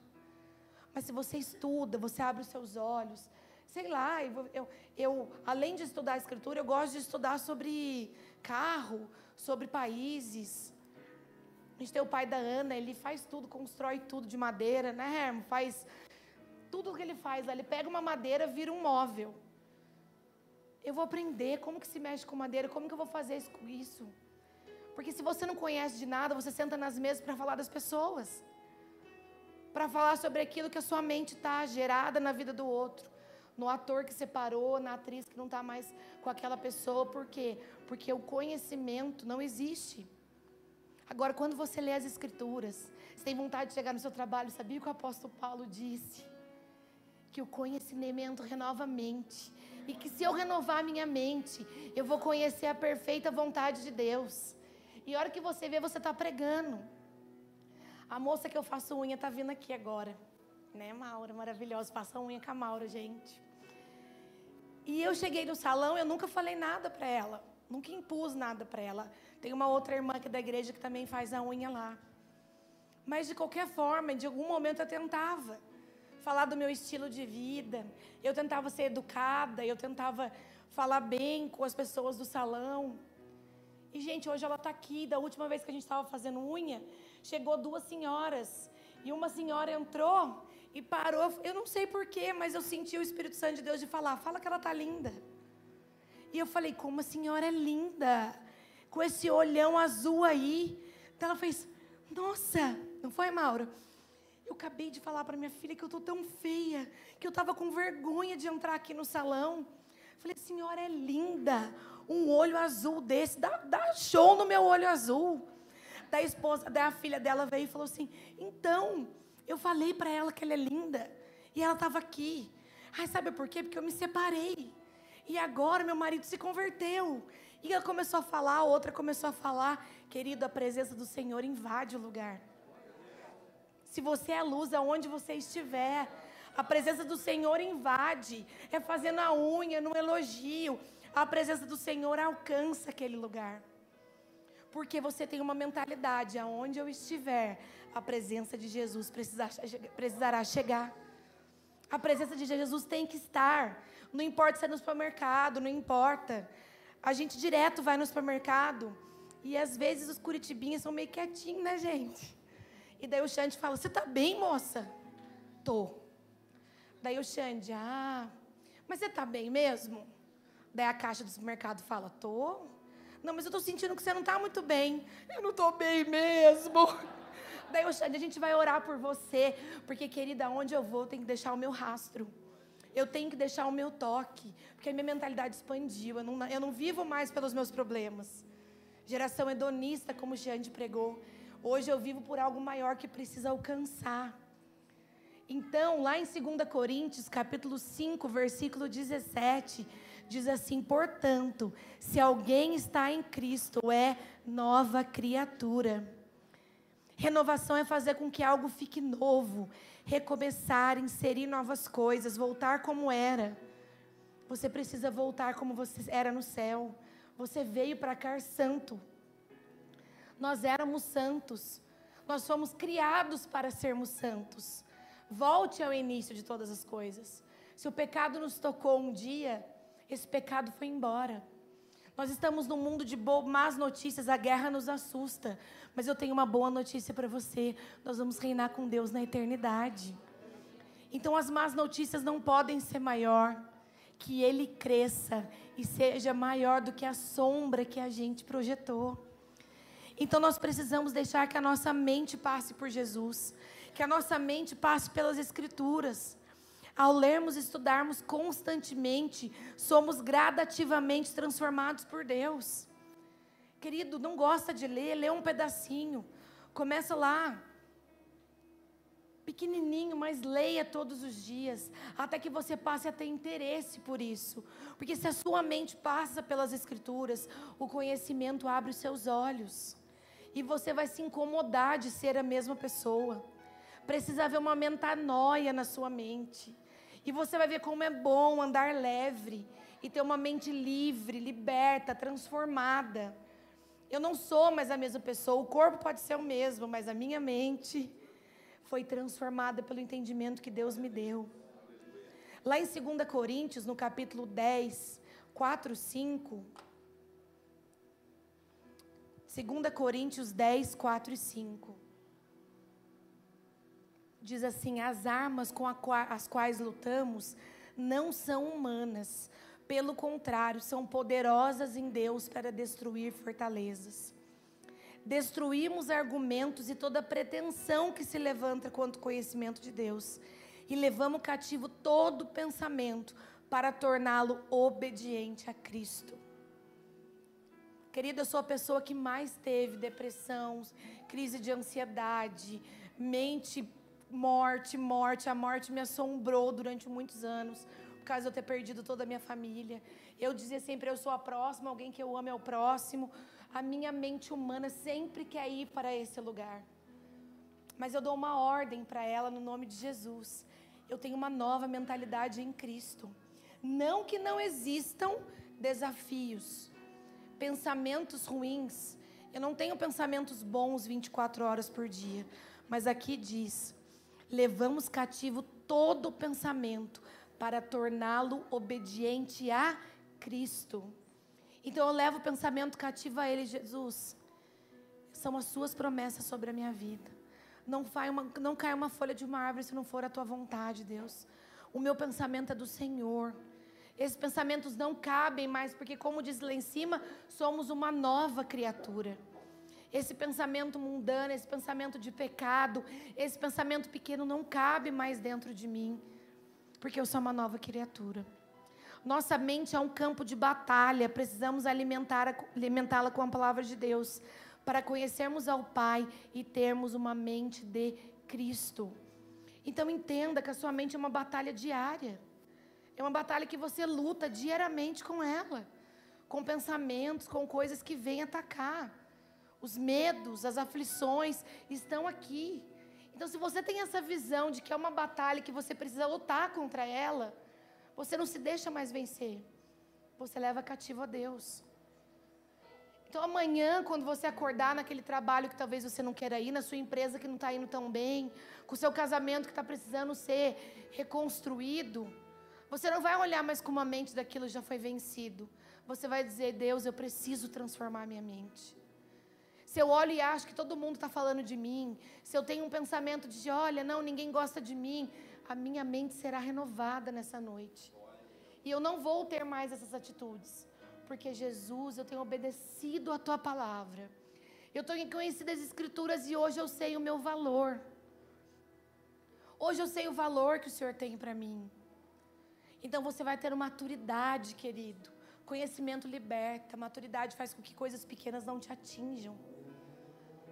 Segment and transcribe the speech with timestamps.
[0.93, 3.30] Mas se você estuda, você abre os seus olhos.
[3.67, 9.08] Sei lá, eu, eu, além de estudar a escritura, eu gosto de estudar sobre carro,
[9.36, 10.73] sobre países.
[11.80, 15.08] A gente tem o pai da Ana, ele faz tudo, constrói tudo de madeira, né,
[15.18, 15.44] Hermo?
[15.44, 15.88] Faz
[16.70, 19.34] tudo que ele faz ele pega uma madeira, vira um móvel.
[20.84, 24.06] Eu vou aprender como que se mexe com madeira, como que eu vou fazer isso.
[24.94, 28.44] Porque se você não conhece de nada, você senta nas mesas para falar das pessoas.
[29.72, 33.10] Para falar sobre aquilo que a sua mente está gerada na vida do outro.
[33.58, 37.06] No ator que separou, na atriz que não está mais com aquela pessoa.
[37.06, 37.58] Por quê?
[37.88, 40.19] Porque o conhecimento não existe.
[41.10, 42.76] Agora, quando você lê as escrituras,
[43.15, 46.24] você tem vontade de chegar no seu trabalho, sabia que o apóstolo Paulo disse?
[47.32, 49.54] que o conhecimento renova a mente.
[49.88, 53.91] E que se eu renovar a minha mente, eu vou conhecer a perfeita vontade de
[53.91, 54.56] Deus.
[55.06, 56.80] E a hora que você vê, você está pregando.
[58.10, 60.15] A moça que eu faço unha está vindo aqui agora.
[60.74, 61.34] Né, Maura?
[61.34, 61.91] Maravilhosa.
[61.91, 63.41] Faça unha com a Maura, gente.
[64.86, 67.43] E eu cheguei no salão, eu nunca falei nada para ela.
[67.70, 69.12] Nunca impus nada para ela.
[69.42, 71.98] Tem uma outra irmã aqui da igreja que também faz a unha lá.
[73.06, 75.60] Mas de qualquer forma, de algum momento eu tentava
[76.22, 77.86] falar do meu estilo de vida,
[78.24, 80.32] eu tentava ser educada, eu tentava
[80.72, 83.00] falar bem com as pessoas do salão.
[83.94, 85.08] E, gente, hoje ela está aqui.
[85.08, 86.82] Da última vez que a gente estava fazendo unha,
[87.24, 88.70] chegou duas senhoras.
[89.04, 91.28] E uma senhora entrou e parou.
[91.44, 94.40] Eu não sei porquê, mas eu senti o Espírito Santo de Deus de falar: fala
[94.40, 95.14] que ela está linda.
[96.32, 98.34] E eu falei: como a senhora é linda,
[98.89, 100.78] com esse olhão azul aí.
[101.15, 101.68] Então ela fez:
[102.10, 103.68] nossa, não foi, Mauro?
[104.46, 107.54] Eu acabei de falar para minha filha que eu estou tão feia, que eu estava
[107.54, 109.65] com vergonha de entrar aqui no salão.
[110.20, 111.74] Falei, senhora é linda,
[112.10, 115.48] um olho azul desse, dá, dá show no meu olho azul.
[116.10, 119.08] Da esposa, da filha dela veio e falou assim: então,
[119.48, 121.10] eu falei para ela que ela é linda.
[121.56, 122.52] E ela estava aqui.
[122.98, 123.62] Ai, sabe por quê?
[123.62, 124.74] Porque eu me separei.
[125.30, 127.24] E agora meu marido se converteu.
[127.62, 129.76] E ela começou a falar, a outra começou a falar.
[130.10, 132.42] Querido, a presença do Senhor invade o lugar.
[133.92, 136.08] Se você é luz aonde você estiver,
[136.58, 138.38] a presença do Senhor invade.
[138.72, 140.80] É fazendo a unha, no elogio.
[141.13, 143.62] A presença do Senhor alcança aquele lugar.
[144.72, 147.60] Porque você tem uma mentalidade, aonde eu estiver,
[147.94, 149.12] a presença de Jesus
[149.96, 150.92] precisará chegar.
[151.89, 153.84] A presença de Jesus tem que estar.
[154.12, 156.50] Não importa se é no supermercado, não importa.
[157.02, 158.98] A gente direto vai no supermercado
[159.43, 162.38] e às vezes os curitibinhas são meio quietinhos, né, gente?
[163.00, 164.89] E daí o Xande fala: Você tá bem, moça?
[165.63, 165.91] Tô.
[167.02, 168.28] Daí o Xande: Ah,
[168.88, 170.06] mas você tá bem mesmo?
[170.74, 172.67] Daí a caixa do supermercado fala: Tô.
[173.24, 175.06] Não, mas eu tô sentindo que você não tá muito bem.
[175.36, 176.88] Eu não tô bem mesmo.
[177.72, 181.19] Daí o Xande, a gente vai orar por você, porque querida, onde eu vou, tem
[181.19, 182.28] que deixar o meu rastro.
[182.95, 186.17] Eu tenho que deixar o meu toque, porque a minha mentalidade expandiu.
[186.17, 188.43] Eu não, eu não vivo mais pelos meus problemas.
[189.06, 190.38] Geração hedonista, como o
[190.69, 191.21] pregou.
[191.62, 194.38] Hoje eu vivo por algo maior que precisa alcançar.
[195.47, 199.86] Então, lá em 2 Coríntios, capítulo 5, versículo 17,
[200.28, 206.08] diz assim: "Portanto, se alguém está em Cristo, é nova criatura."
[207.15, 209.69] Renovação é fazer com que algo fique novo,
[210.10, 213.56] recomeçar, inserir novas coisas, voltar como era.
[214.48, 216.95] Você precisa voltar como você era no céu.
[217.38, 219.00] Você veio para cá santo.
[220.39, 221.80] Nós éramos santos.
[222.28, 224.84] Nós fomos criados para sermos santos.
[225.30, 227.43] Volte ao início de todas as coisas.
[227.76, 229.63] Se o pecado nos tocou um dia,
[230.10, 231.43] esse pecado foi embora.
[232.20, 235.58] Nós estamos num mundo de más notícias, a guerra nos assusta.
[235.96, 240.14] Mas eu tenho uma boa notícia para você: nós vamos reinar com Deus na eternidade.
[241.14, 243.56] Então as más notícias não podem ser maior.
[244.18, 249.18] Que Ele cresça e seja maior do que a sombra que a gente projetou.
[250.20, 253.54] Então nós precisamos deixar que a nossa mente passe por Jesus,
[253.94, 256.38] que a nossa mente passe pelas Escrituras.
[257.04, 262.86] Ao lermos e estudarmos constantemente, somos gradativamente transformados por Deus.
[263.80, 266.26] Querido, não gosta de ler, lê um pedacinho.
[266.74, 267.64] Começa lá.
[269.46, 274.62] Pequenininho, mas leia todos os dias, até que você passe a ter interesse por isso.
[274.98, 277.48] Porque se a sua mente passa pelas escrituras,
[277.80, 279.96] o conhecimento abre os seus olhos.
[280.54, 283.42] E você vai se incomodar de ser a mesma pessoa.
[284.06, 286.78] Precisa haver uma metanoia na sua mente.
[287.30, 289.63] E você vai ver como é bom andar leve
[290.02, 293.24] e ter uma mente livre, liberta, transformada.
[294.10, 297.13] Eu não sou mais a mesma pessoa, o corpo pode ser o mesmo, mas a
[297.13, 298.12] minha mente
[298.89, 301.48] foi transformada pelo entendimento que Deus me deu.
[302.65, 305.22] Lá em 2 Coríntios, no capítulo 10,
[305.54, 306.65] 4, 5.
[309.56, 311.96] 2 Coríntios 10, 4 e 5.
[314.41, 317.56] Diz assim: As armas com as quais lutamos
[317.95, 319.49] não são humanas,
[319.88, 324.34] pelo contrário, são poderosas em Deus para destruir fortalezas.
[325.25, 330.39] Destruímos argumentos e toda pretensão que se levanta contra o conhecimento de Deus.
[330.88, 333.36] E levamos cativo todo pensamento
[333.69, 336.38] para torná-lo obediente a Cristo.
[338.12, 340.82] Querida, eu sou a pessoa que mais teve depressão,
[341.28, 342.82] crise de ansiedade,
[343.17, 343.88] mente,
[344.30, 345.50] morte, morte.
[345.50, 347.88] A morte me assombrou durante muitos anos
[348.30, 350.00] causa de eu ter perdido toda a minha família.
[350.46, 353.32] Eu dizia sempre: eu sou a próxima, alguém que eu amo é o próximo.
[353.80, 356.80] A minha mente humana sempre quer ir para esse lugar.
[358.02, 360.65] Mas eu dou uma ordem para ela no nome de Jesus.
[361.12, 363.30] Eu tenho uma nova mentalidade em Cristo.
[363.82, 365.32] Não que não existam
[365.88, 366.92] desafios,
[367.58, 369.18] pensamentos ruins.
[369.54, 372.46] Eu não tenho pensamentos bons 24 horas por dia.
[372.88, 373.96] Mas aqui diz:
[374.50, 377.22] levamos cativo todo pensamento
[377.58, 380.00] para torná-lo obediente a
[380.40, 381.04] Cristo.
[381.84, 384.36] Então eu levo o pensamento cativo a Ele, Jesus.
[385.32, 387.32] São as suas promessas sobre a minha vida.
[387.86, 391.04] Não, uma, não cai uma folha de uma árvore se não for a tua vontade,
[391.04, 391.48] Deus.
[391.92, 393.56] O meu pensamento é do Senhor.
[394.18, 399.38] Esses pensamentos não cabem mais, porque, como diz lá em cima, somos uma nova criatura.
[400.12, 403.04] Esse pensamento mundano, esse pensamento de pecado,
[403.38, 406.19] esse pensamento pequeno não cabe mais dentro de mim
[407.00, 408.45] porque eu sou uma nova criatura.
[409.24, 414.41] Nossa mente é um campo de batalha, precisamos alimentá-la com a palavra de Deus,
[414.86, 418.13] para conhecermos ao Pai e termos uma mente de
[418.48, 419.13] Cristo.
[419.86, 422.39] Então entenda que a sua mente é uma batalha diária.
[423.15, 425.86] É uma batalha que você luta diariamente com ela,
[426.48, 429.12] com pensamentos, com coisas que vêm atacar.
[429.82, 432.84] Os medos, as aflições estão aqui.
[433.34, 436.74] Então, se você tem essa visão de que é uma batalha que você precisa lutar
[436.74, 437.54] contra ela,
[438.15, 439.62] você não se deixa mais vencer.
[440.38, 441.84] Você leva cativo a Deus.
[443.30, 446.98] Então, amanhã, quando você acordar naquele trabalho que talvez você não queira ir, na sua
[446.98, 448.52] empresa que não está indo tão bem,
[448.88, 452.28] com o seu casamento que está precisando ser reconstruído,
[452.89, 455.70] você não vai olhar mais com uma mente daquilo já foi vencido.
[456.08, 458.99] Você vai dizer: Deus, eu preciso transformar minha mente.
[459.91, 462.06] Se eu olho e acho que todo mundo está falando de mim,
[462.47, 465.21] se eu tenho um pensamento de, olha, não, ninguém gosta de mim,
[465.67, 468.04] a minha mente será renovada nessa noite.
[468.86, 470.73] E eu não vou ter mais essas atitudes,
[471.28, 474.30] porque Jesus, eu tenho obedecido a tua palavra.
[474.93, 477.99] Eu tenho conhecido as Escrituras e hoje eu sei o meu valor.
[479.80, 481.89] Hoje eu sei o valor que o Senhor tem para mim.
[483.02, 485.32] Então você vai ter maturidade, querido.
[485.65, 489.58] Conhecimento liberta, maturidade faz com que coisas pequenas não te atinjam.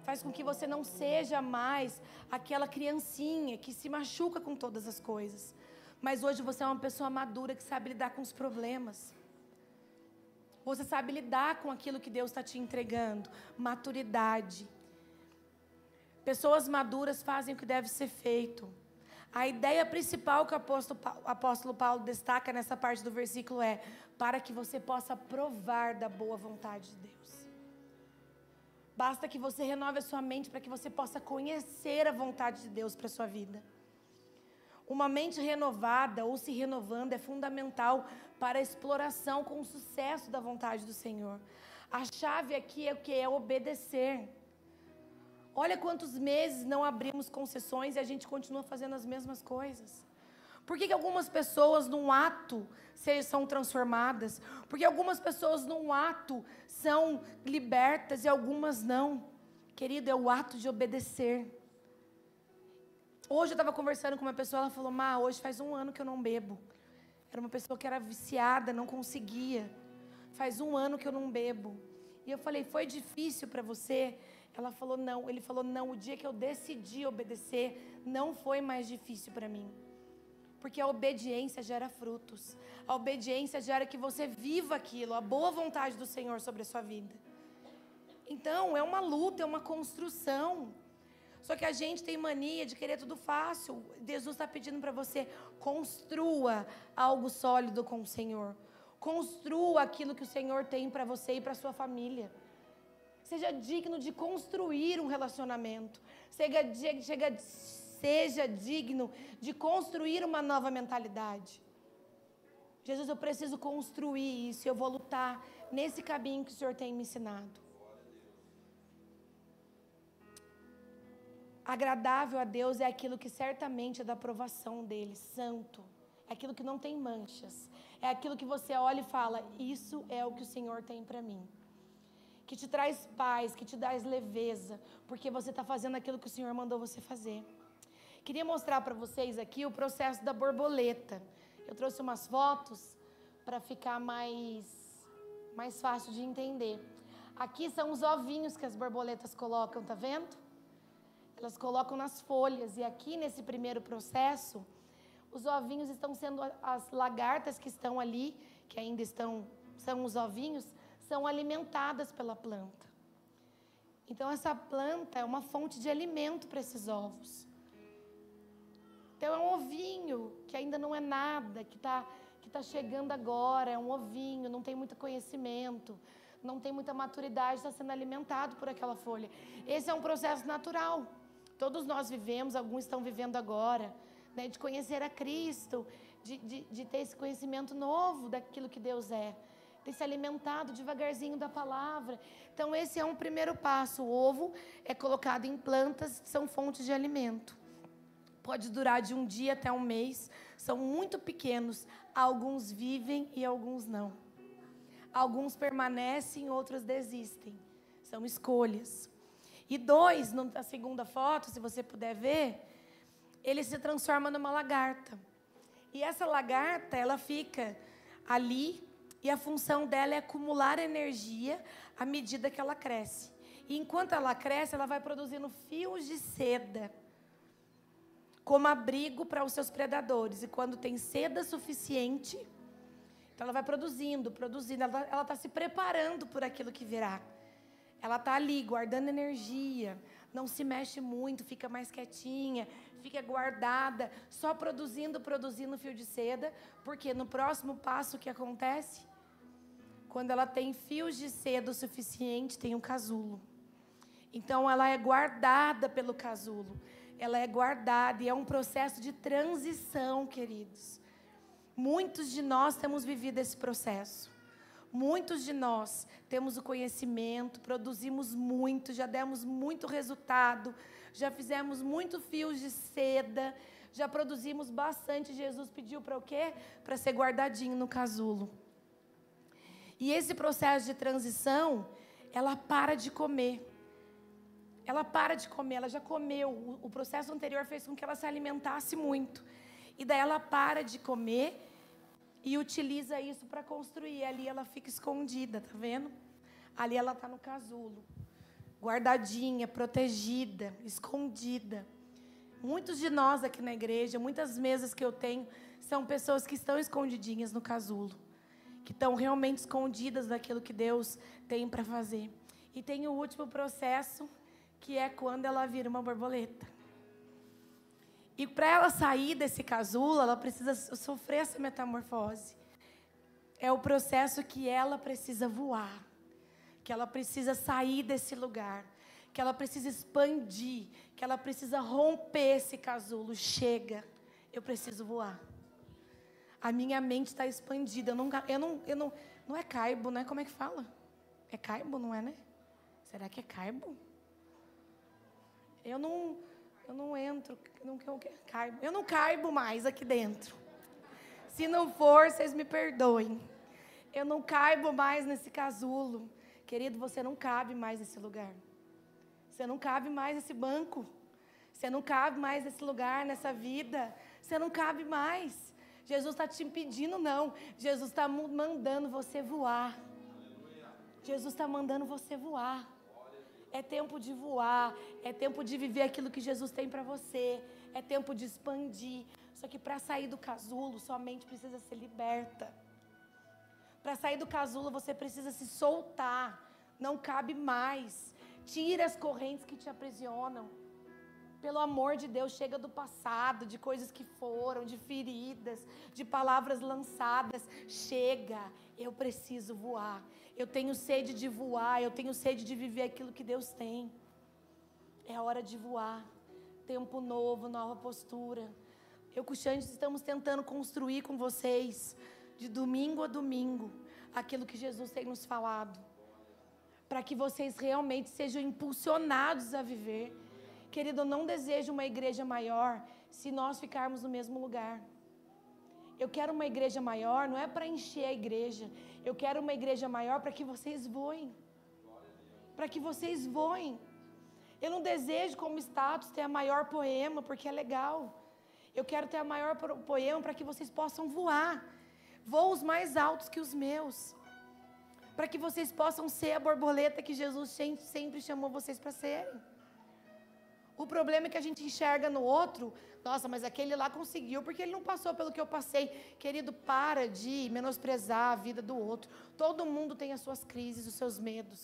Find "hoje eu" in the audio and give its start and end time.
63.30-63.54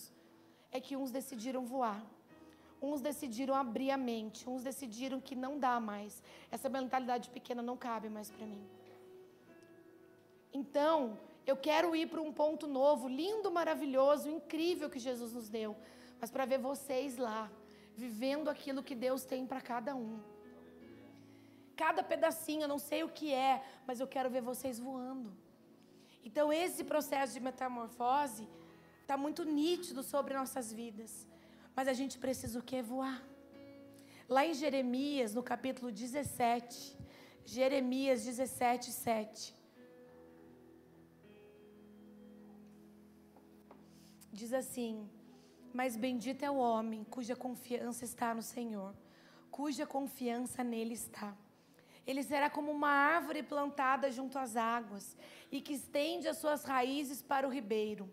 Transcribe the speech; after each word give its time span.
É 0.72 0.80
que 0.80 0.96
uns 0.96 1.10
decidiram 1.10 1.64
voar. 1.74 2.02
Uns 2.80 3.00
decidiram 3.00 3.54
abrir 3.54 3.90
a 3.90 3.96
mente, 3.96 4.48
uns 4.48 4.62
decidiram 4.62 5.20
que 5.20 5.34
não 5.44 5.58
dá 5.58 5.78
mais. 5.78 6.22
Essa 6.50 6.68
mentalidade 6.68 7.28
pequena 7.30 7.62
não 7.62 7.76
cabe 7.76 8.08
mais 8.08 8.30
para 8.30 8.46
mim. 8.46 8.64
Então, 10.52 11.18
eu 11.46 11.56
quero 11.56 11.94
ir 11.94 12.06
para 12.08 12.22
um 12.22 12.32
ponto 12.32 12.66
novo, 12.66 13.08
lindo, 13.08 13.50
maravilhoso, 13.50 14.28
incrível 14.28 14.88
que 14.88 14.98
Jesus 14.98 15.32
nos 15.34 15.48
deu, 15.48 15.76
mas 16.20 16.30
para 16.30 16.44
ver 16.44 16.58
vocês 16.58 17.16
lá 17.16 17.50
vivendo 17.96 18.48
aquilo 18.48 18.82
que 18.82 18.94
Deus 18.94 19.24
tem 19.24 19.46
para 19.46 19.60
cada 19.60 19.94
um. 19.94 20.33
Cada 21.76 22.02
pedacinho, 22.02 22.62
eu 22.62 22.68
não 22.68 22.78
sei 22.78 23.02
o 23.02 23.08
que 23.08 23.32
é, 23.32 23.62
mas 23.86 24.00
eu 24.00 24.06
quero 24.06 24.30
ver 24.30 24.42
vocês 24.42 24.78
voando. 24.78 25.30
Então, 26.24 26.52
esse 26.52 26.82
processo 26.84 27.34
de 27.34 27.40
metamorfose 27.40 28.48
está 29.02 29.16
muito 29.16 29.44
nítido 29.44 30.02
sobre 30.02 30.34
nossas 30.34 30.72
vidas. 30.72 31.26
Mas 31.76 31.88
a 31.88 31.92
gente 31.92 32.18
precisa 32.18 32.58
o 32.58 32.62
que? 32.62 32.80
Voar. 32.80 33.22
Lá 34.28 34.46
em 34.46 34.54
Jeremias, 34.54 35.34
no 35.34 35.42
capítulo 35.42 35.90
17, 35.90 36.96
Jeremias 37.44 38.24
17, 38.24 38.90
7. 38.90 39.54
Diz 44.32 44.52
assim: 44.52 45.08
mas 45.74 45.96
bendito 45.96 46.44
é 46.44 46.50
o 46.50 46.54
homem 46.54 47.02
cuja 47.02 47.34
confiança 47.34 48.04
está 48.04 48.32
no 48.32 48.42
Senhor, 48.42 48.94
cuja 49.50 49.84
confiança 49.84 50.62
nele 50.62 50.94
está. 50.94 51.36
Ele 52.06 52.22
será 52.22 52.50
como 52.50 52.70
uma 52.70 52.88
árvore 52.88 53.42
plantada 53.42 54.10
junto 54.10 54.38
às 54.38 54.56
águas 54.56 55.16
e 55.50 55.60
que 55.60 55.72
estende 55.72 56.28
as 56.28 56.38
suas 56.38 56.64
raízes 56.64 57.22
para 57.22 57.46
o 57.46 57.50
ribeiro. 57.50 58.10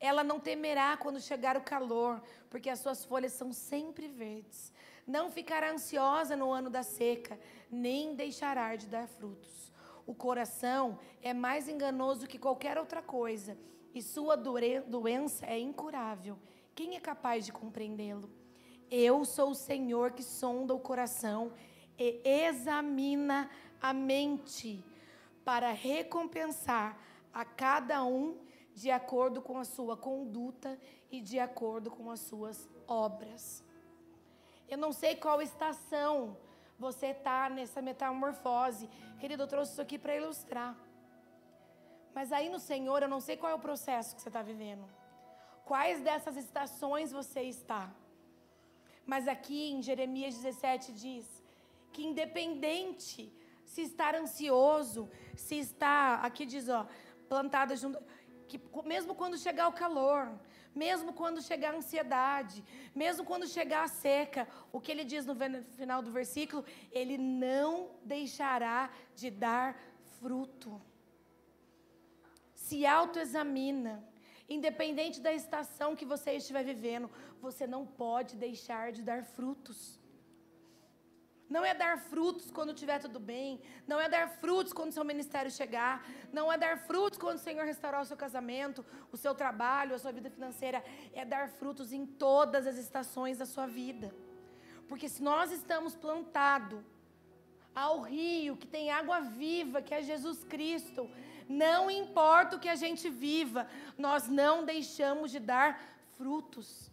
Ela 0.00 0.22
não 0.22 0.38
temerá 0.38 0.96
quando 0.96 1.20
chegar 1.20 1.56
o 1.56 1.62
calor, 1.62 2.22
porque 2.48 2.70
as 2.70 2.78
suas 2.78 3.04
folhas 3.04 3.32
são 3.32 3.52
sempre 3.52 4.06
verdes. 4.06 4.72
Não 5.06 5.30
ficará 5.30 5.72
ansiosa 5.72 6.36
no 6.36 6.52
ano 6.52 6.70
da 6.70 6.82
seca, 6.82 7.38
nem 7.70 8.14
deixará 8.14 8.76
de 8.76 8.86
dar 8.86 9.08
frutos. 9.08 9.72
O 10.06 10.14
coração 10.14 10.98
é 11.20 11.34
mais 11.34 11.68
enganoso 11.68 12.26
que 12.26 12.38
qualquer 12.38 12.78
outra 12.78 13.02
coisa, 13.02 13.58
e 13.92 14.00
sua 14.00 14.36
doença 14.36 15.44
é 15.46 15.58
incurável. 15.58 16.38
Quem 16.74 16.94
é 16.94 17.00
capaz 17.00 17.44
de 17.44 17.52
compreendê-lo? 17.52 18.30
Eu 18.90 19.24
sou 19.24 19.50
o 19.50 19.54
Senhor 19.54 20.12
que 20.12 20.22
sonda 20.22 20.72
o 20.72 20.78
coração 20.78 21.52
e 21.98 22.20
examina 22.24 23.50
a 23.80 23.92
mente 23.92 24.84
para 25.44 25.72
recompensar 25.72 26.98
a 27.32 27.44
cada 27.44 28.04
um 28.04 28.38
de 28.74 28.90
acordo 28.90 29.42
com 29.42 29.58
a 29.58 29.64
sua 29.64 29.96
conduta 29.96 30.78
e 31.10 31.20
de 31.20 31.38
acordo 31.38 31.90
com 31.90 32.10
as 32.10 32.20
suas 32.20 32.68
obras. 32.86 33.64
Eu 34.68 34.78
não 34.78 34.92
sei 34.92 35.16
qual 35.16 35.42
estação 35.42 36.36
você 36.78 37.06
está 37.08 37.50
nessa 37.50 37.82
metamorfose. 37.82 38.88
Querido, 39.18 39.42
eu 39.42 39.48
trouxe 39.48 39.72
isso 39.72 39.82
aqui 39.82 39.98
para 39.98 40.14
ilustrar. 40.14 40.76
Mas 42.14 42.30
aí 42.30 42.48
no 42.48 42.60
Senhor, 42.60 43.02
eu 43.02 43.08
não 43.08 43.20
sei 43.20 43.36
qual 43.36 43.50
é 43.50 43.54
o 43.54 43.58
processo 43.58 44.14
que 44.14 44.22
você 44.22 44.28
está 44.28 44.42
vivendo. 44.42 44.84
Quais 45.64 46.00
dessas 46.02 46.36
estações 46.36 47.10
você 47.10 47.42
está. 47.42 47.90
Mas 49.04 49.26
aqui 49.26 49.72
em 49.72 49.82
Jeremias 49.82 50.34
17 50.36 50.92
diz 50.92 51.37
que 51.98 52.06
independente 52.06 53.20
se 53.64 53.82
estar 53.82 54.14
ansioso, 54.14 55.10
se 55.34 55.56
está, 55.58 56.14
aqui 56.26 56.46
diz, 56.46 56.68
ó, 56.68 56.86
plantada 57.28 57.74
junto, 57.74 57.98
que 58.46 58.60
mesmo 58.84 59.16
quando 59.16 59.36
chegar 59.36 59.66
o 59.66 59.72
calor, 59.72 60.30
mesmo 60.72 61.12
quando 61.12 61.42
chegar 61.42 61.74
a 61.74 61.78
ansiedade, 61.78 62.62
mesmo 62.94 63.24
quando 63.24 63.48
chegar 63.48 63.82
a 63.82 63.88
seca, 63.88 64.46
o 64.70 64.80
que 64.80 64.92
ele 64.92 65.02
diz 65.02 65.26
no 65.26 65.34
final 65.78 66.00
do 66.00 66.12
versículo, 66.12 66.64
ele 66.92 67.18
não 67.18 67.90
deixará 68.04 68.92
de 69.16 69.28
dar 69.28 69.76
fruto. 70.20 70.80
Se 72.54 72.86
autoexamina, 72.86 74.08
Independente 74.48 75.20
da 75.20 75.30
estação 75.30 75.94
que 75.94 76.06
você 76.06 76.30
estiver 76.32 76.64
vivendo, 76.64 77.10
você 77.38 77.66
não 77.66 77.84
pode 77.84 78.34
deixar 78.34 78.92
de 78.92 79.02
dar 79.02 79.22
frutos. 79.22 79.97
Não 81.48 81.64
é 81.64 81.72
dar 81.72 81.98
frutos 81.98 82.50
quando 82.50 82.72
estiver 82.72 82.98
tudo 82.98 83.18
bem. 83.18 83.60
Não 83.86 83.98
é 83.98 84.08
dar 84.08 84.28
frutos 84.28 84.72
quando 84.72 84.92
seu 84.92 85.04
ministério 85.04 85.50
chegar. 85.50 86.06
Não 86.32 86.52
é 86.52 86.58
dar 86.58 86.78
frutos 86.78 87.18
quando 87.18 87.36
o 87.36 87.40
Senhor 87.40 87.64
restaurar 87.64 88.02
o 88.02 88.04
seu 88.04 88.16
casamento, 88.16 88.84
o 89.10 89.16
seu 89.16 89.34
trabalho, 89.34 89.94
a 89.94 89.98
sua 89.98 90.12
vida 90.12 90.30
financeira. 90.30 90.84
É 91.14 91.24
dar 91.24 91.48
frutos 91.48 91.92
em 91.92 92.04
todas 92.04 92.66
as 92.66 92.76
estações 92.76 93.38
da 93.38 93.46
sua 93.46 93.66
vida. 93.66 94.14
Porque 94.88 95.08
se 95.08 95.22
nós 95.22 95.50
estamos 95.50 95.94
plantados 95.94 96.82
ao 97.74 98.00
rio 98.00 98.56
que 98.56 98.66
tem 98.66 98.90
água 98.90 99.20
viva, 99.20 99.80
que 99.80 99.94
é 99.94 100.02
Jesus 100.02 100.44
Cristo, 100.44 101.08
não 101.48 101.90
importa 101.90 102.56
o 102.56 102.60
que 102.60 102.68
a 102.68 102.74
gente 102.74 103.08
viva, 103.08 103.66
nós 103.96 104.28
não 104.28 104.64
deixamos 104.64 105.30
de 105.30 105.40
dar 105.40 105.80
frutos. 106.16 106.90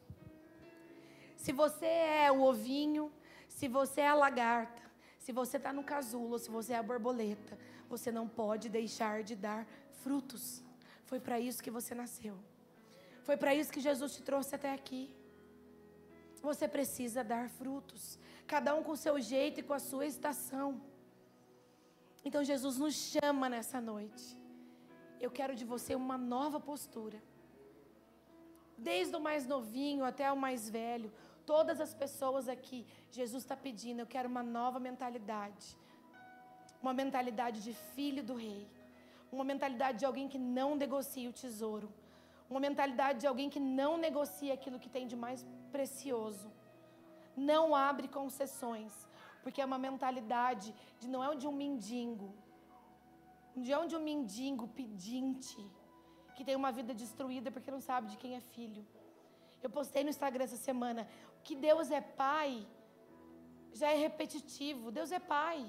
Se 1.36 1.52
você 1.52 1.86
é 1.86 2.32
o 2.32 2.42
ovinho, 2.42 3.12
se 3.58 3.68
você 3.78 4.02
é 4.02 4.10
a 4.10 4.22
lagarta, 4.26 4.82
se 5.24 5.32
você 5.40 5.58
está 5.58 5.72
no 5.78 5.84
casulo, 5.94 6.38
se 6.44 6.50
você 6.58 6.72
é 6.74 6.78
a 6.78 6.88
borboleta, 6.92 7.58
você 7.94 8.10
não 8.18 8.28
pode 8.42 8.68
deixar 8.80 9.16
de 9.30 9.36
dar 9.48 9.62
frutos. 10.04 10.44
Foi 11.10 11.20
para 11.26 11.38
isso 11.48 11.64
que 11.66 11.76
você 11.78 11.94
nasceu. 12.04 12.36
Foi 13.28 13.38
para 13.42 13.54
isso 13.60 13.74
que 13.76 13.86
Jesus 13.90 14.14
te 14.16 14.22
trouxe 14.30 14.54
até 14.56 14.72
aqui. 14.80 15.04
Você 16.48 16.68
precisa 16.78 17.24
dar 17.24 17.46
frutos, 17.50 18.20
cada 18.46 18.76
um 18.76 18.84
com 18.84 18.96
seu 18.96 19.20
jeito 19.20 19.60
e 19.60 19.64
com 19.64 19.74
a 19.74 19.80
sua 19.90 20.06
estação. 20.06 20.70
Então 22.24 22.44
Jesus 22.44 22.78
nos 22.78 22.96
chama 22.96 23.48
nessa 23.50 23.80
noite 23.82 24.46
eu 25.26 25.32
quero 25.32 25.56
de 25.56 25.66
você 25.66 25.96
uma 25.96 26.18
nova 26.18 26.60
postura. 26.60 27.22
Desde 28.78 29.16
o 29.16 29.20
mais 29.20 29.48
novinho 29.48 30.04
até 30.04 30.32
o 30.32 30.38
mais 30.38 30.70
velho, 30.70 31.12
todas 31.52 31.80
as 31.86 31.94
pessoas 31.94 32.48
aqui, 32.56 32.80
Jesus 33.18 33.44
está 33.44 33.56
pedindo, 33.68 34.00
eu 34.02 34.08
quero 34.14 34.30
uma 34.34 34.44
nova 34.58 34.80
mentalidade. 34.80 35.68
Uma 36.82 36.94
mentalidade 36.94 37.60
de 37.68 37.74
filho 37.96 38.24
do 38.30 38.36
rei. 38.46 38.64
Uma 39.32 39.46
mentalidade 39.52 40.00
de 40.00 40.06
alguém 40.10 40.28
que 40.34 40.40
não 40.60 40.70
negocia 40.84 41.30
o 41.30 41.38
tesouro. 41.44 41.90
Uma 42.50 42.60
mentalidade 42.60 43.20
de 43.22 43.28
alguém 43.28 43.50
que 43.50 43.60
não 43.60 43.92
negocia 43.98 44.54
aquilo 44.54 44.80
que 44.84 44.90
tem 44.96 45.08
de 45.08 45.18
mais 45.26 45.46
precioso. 45.72 46.50
Não 47.36 47.76
abre 47.76 48.08
concessões, 48.08 48.94
porque 49.44 49.62
é 49.62 49.66
uma 49.66 49.80
mentalidade 49.88 50.74
de 51.00 51.08
não 51.14 51.24
é 51.24 51.36
de 51.36 51.48
um 51.48 51.56
mendigo, 51.64 52.30
de 53.56 53.74
onde 53.74 53.96
um 53.96 54.04
mendigo 54.12 54.68
pedinte, 54.80 55.58
que 56.36 56.44
tem 56.48 56.56
uma 56.56 56.72
vida 56.72 56.94
destruída 56.94 57.50
porque 57.52 57.72
não 57.76 57.82
sabe 57.90 58.10
de 58.12 58.18
quem 58.18 58.36
é 58.36 58.42
filho. 58.56 58.86
Eu 59.64 59.70
postei 59.70 60.04
no 60.04 60.10
Instagram 60.10 60.44
essa 60.44 60.58
semana 60.58 61.08
que 61.46 61.56
Deus 61.68 61.88
é 62.00 62.02
pai, 62.02 62.52
já 63.80 63.90
é 63.92 63.98
repetitivo. 64.08 64.92
Deus 65.00 65.12
é 65.12 65.20
pai, 65.20 65.60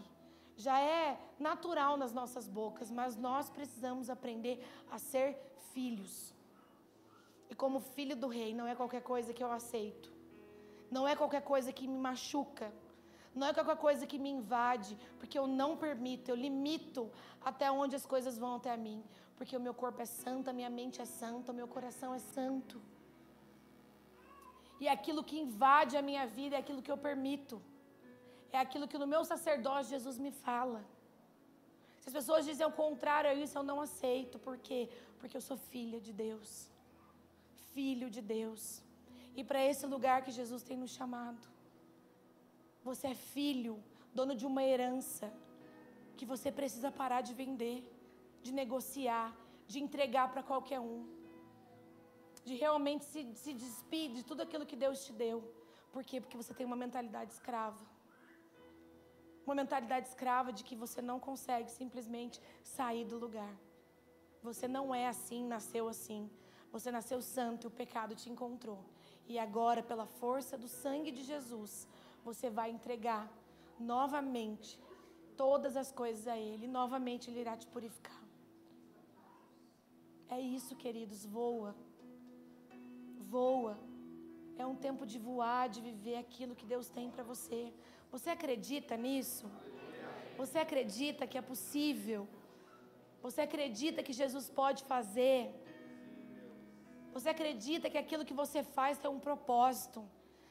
já 0.57 0.77
é 0.81 1.19
natural 1.49 1.97
nas 2.03 2.13
nossas 2.19 2.49
bocas, 2.59 2.91
mas 2.91 3.17
nós 3.29 3.49
precisamos 3.57 4.11
aprender 4.17 4.57
a 4.91 4.99
ser 4.99 5.29
filhos. 5.73 6.15
E 7.51 7.55
como 7.63 7.79
filho 7.97 8.17
do 8.17 8.29
rei, 8.39 8.51
não 8.61 8.67
é 8.67 8.75
qualquer 8.75 9.03
coisa 9.13 9.33
que 9.37 9.45
eu 9.47 9.53
aceito, 9.61 10.09
não 10.97 11.07
é 11.07 11.15
qualquer 11.15 11.43
coisa 11.53 11.73
que 11.79 11.87
me 11.87 11.99
machuca 12.09 12.69
não 13.37 13.47
é 13.47 13.53
qualquer 13.53 13.77
coisa 13.77 14.07
que 14.07 14.19
me 14.19 14.31
invade, 14.31 14.99
porque 15.19 15.39
eu 15.39 15.47
não 15.47 15.77
permito, 15.77 16.31
eu 16.31 16.35
limito 16.35 17.11
até 17.45 17.71
onde 17.71 17.95
as 17.95 18.07
coisas 18.07 18.39
vão 18.39 18.57
até 18.57 18.75
mim, 18.79 19.05
porque 19.37 19.55
o 19.55 19.61
meu 19.61 19.75
corpo 19.75 20.01
é 20.01 20.07
santo, 20.07 20.49
a 20.49 20.55
minha 20.55 20.71
mente 20.71 21.03
é 21.03 21.05
santa, 21.05 21.53
o 21.53 21.55
meu 21.55 21.69
coração 21.69 22.15
é 22.15 22.19
santo. 22.19 22.81
E 24.81 24.89
aquilo 24.89 25.25
que 25.25 25.39
invade 25.39 25.97
a 25.97 26.03
minha 26.03 26.27
vida 26.27 26.57
é 26.57 26.59
aquilo 26.59 26.83
que 26.83 26.91
eu 26.91 26.99
permito. 26.99 27.63
É 28.53 28.59
aquilo 28.59 28.89
que 28.89 28.99
no 28.99 29.07
meu 29.07 29.25
sacerdócio 29.25 29.91
Jesus 29.91 30.19
me 30.19 30.31
fala. 30.31 30.85
Se 32.01 32.09
as 32.11 32.13
pessoas 32.13 32.45
dizem 32.45 32.67
o 32.67 32.73
contrário 32.73 33.31
a 33.31 33.35
isso, 33.35 33.59
eu 33.59 33.63
não 33.63 33.81
aceito. 33.81 34.39
Por 34.39 34.57
quê? 34.59 34.89
Porque 35.19 35.37
eu 35.37 35.41
sou 35.41 35.57
filha 35.57 36.01
de 36.01 36.13
Deus. 36.13 36.71
Filho 37.75 38.09
de 38.09 38.23
Deus. 38.23 38.83
E 39.35 39.43
para 39.43 39.65
esse 39.65 39.87
lugar 39.87 40.23
que 40.25 40.31
Jesus 40.31 40.63
tem 40.63 40.77
nos 40.77 40.93
chamado. 40.93 41.47
Você 42.85 43.09
é 43.09 43.15
filho, 43.15 43.83
dono 44.15 44.35
de 44.35 44.47
uma 44.47 44.63
herança 44.63 45.33
que 46.17 46.25
você 46.25 46.51
precisa 46.53 46.91
parar 46.91 47.21
de 47.21 47.35
vender, 47.35 47.79
de 48.43 48.53
negociar, 48.53 49.37
de 49.67 49.81
entregar 49.81 50.31
para 50.33 50.43
qualquer 50.43 50.81
um, 50.81 51.05
de 52.47 52.55
realmente 52.55 53.05
se, 53.05 53.21
se 53.35 53.53
despedir 53.53 54.17
de 54.19 54.25
tudo 54.31 54.41
aquilo 54.43 54.69
que 54.71 54.77
Deus 54.85 55.05
te 55.05 55.13
deu. 55.25 55.39
Por 55.95 56.03
quê? 56.09 56.21
Porque 56.21 56.37
você 56.43 56.55
tem 56.55 56.65
uma 56.71 56.81
mentalidade 56.85 57.33
escrava. 57.33 57.85
Uma 59.45 59.57
mentalidade 59.63 60.07
escrava 60.09 60.53
de 60.53 60.63
que 60.69 60.77
você 60.85 61.01
não 61.11 61.19
consegue 61.19 61.71
simplesmente 61.71 62.41
sair 62.63 63.05
do 63.05 63.19
lugar. 63.25 63.55
Você 64.49 64.69
não 64.77 64.95
é 64.95 65.09
assim, 65.09 65.41
nasceu 65.55 65.89
assim. 65.89 66.31
Você 66.71 66.89
nasceu 66.97 67.21
santo 67.21 67.65
e 67.65 67.69
o 67.69 67.77
pecado 67.83 68.15
te 68.15 68.31
encontrou. 68.31 68.81
E 69.27 69.41
agora, 69.47 69.83
pela 69.83 70.07
força 70.07 70.57
do 70.57 70.69
sangue 70.69 71.11
de 71.11 71.25
Jesus, 71.25 71.89
você 72.25 72.49
vai 72.49 72.71
entregar 72.71 73.25
novamente 73.79 74.79
todas 75.37 75.77
as 75.77 75.91
coisas 75.91 76.29
a 76.29 76.37
Ele, 76.39 76.67
e 76.67 76.75
novamente 76.81 77.29
Ele 77.29 77.41
irá 77.41 77.57
te 77.57 77.67
purificar. 77.67 78.23
É 80.29 80.41
isso, 80.41 80.77
queridos, 80.77 81.25
voa. 81.25 81.75
Voa. 83.37 83.75
É 84.63 84.65
um 84.73 84.77
tempo 84.87 85.05
de 85.13 85.19
voar, 85.29 85.65
de 85.75 85.81
viver 85.89 86.17
aquilo 86.25 86.57
que 86.59 86.67
Deus 86.73 86.87
tem 86.97 87.07
para 87.15 87.25
você. 87.33 87.61
Você 88.15 88.29
acredita 88.37 88.95
nisso? 89.05 89.47
Você 90.41 90.59
acredita 90.67 91.27
que 91.31 91.39
é 91.41 91.45
possível? 91.53 92.23
Você 93.25 93.41
acredita 93.49 94.05
que 94.07 94.15
Jesus 94.23 94.47
pode 94.61 94.81
fazer? 94.93 95.41
Você 97.15 97.29
acredita 97.35 97.91
que 97.93 98.01
aquilo 98.05 98.27
que 98.29 98.39
você 98.43 98.63
faz 98.77 98.97
tem 99.03 99.11
um 99.17 99.23
propósito? 99.29 100.01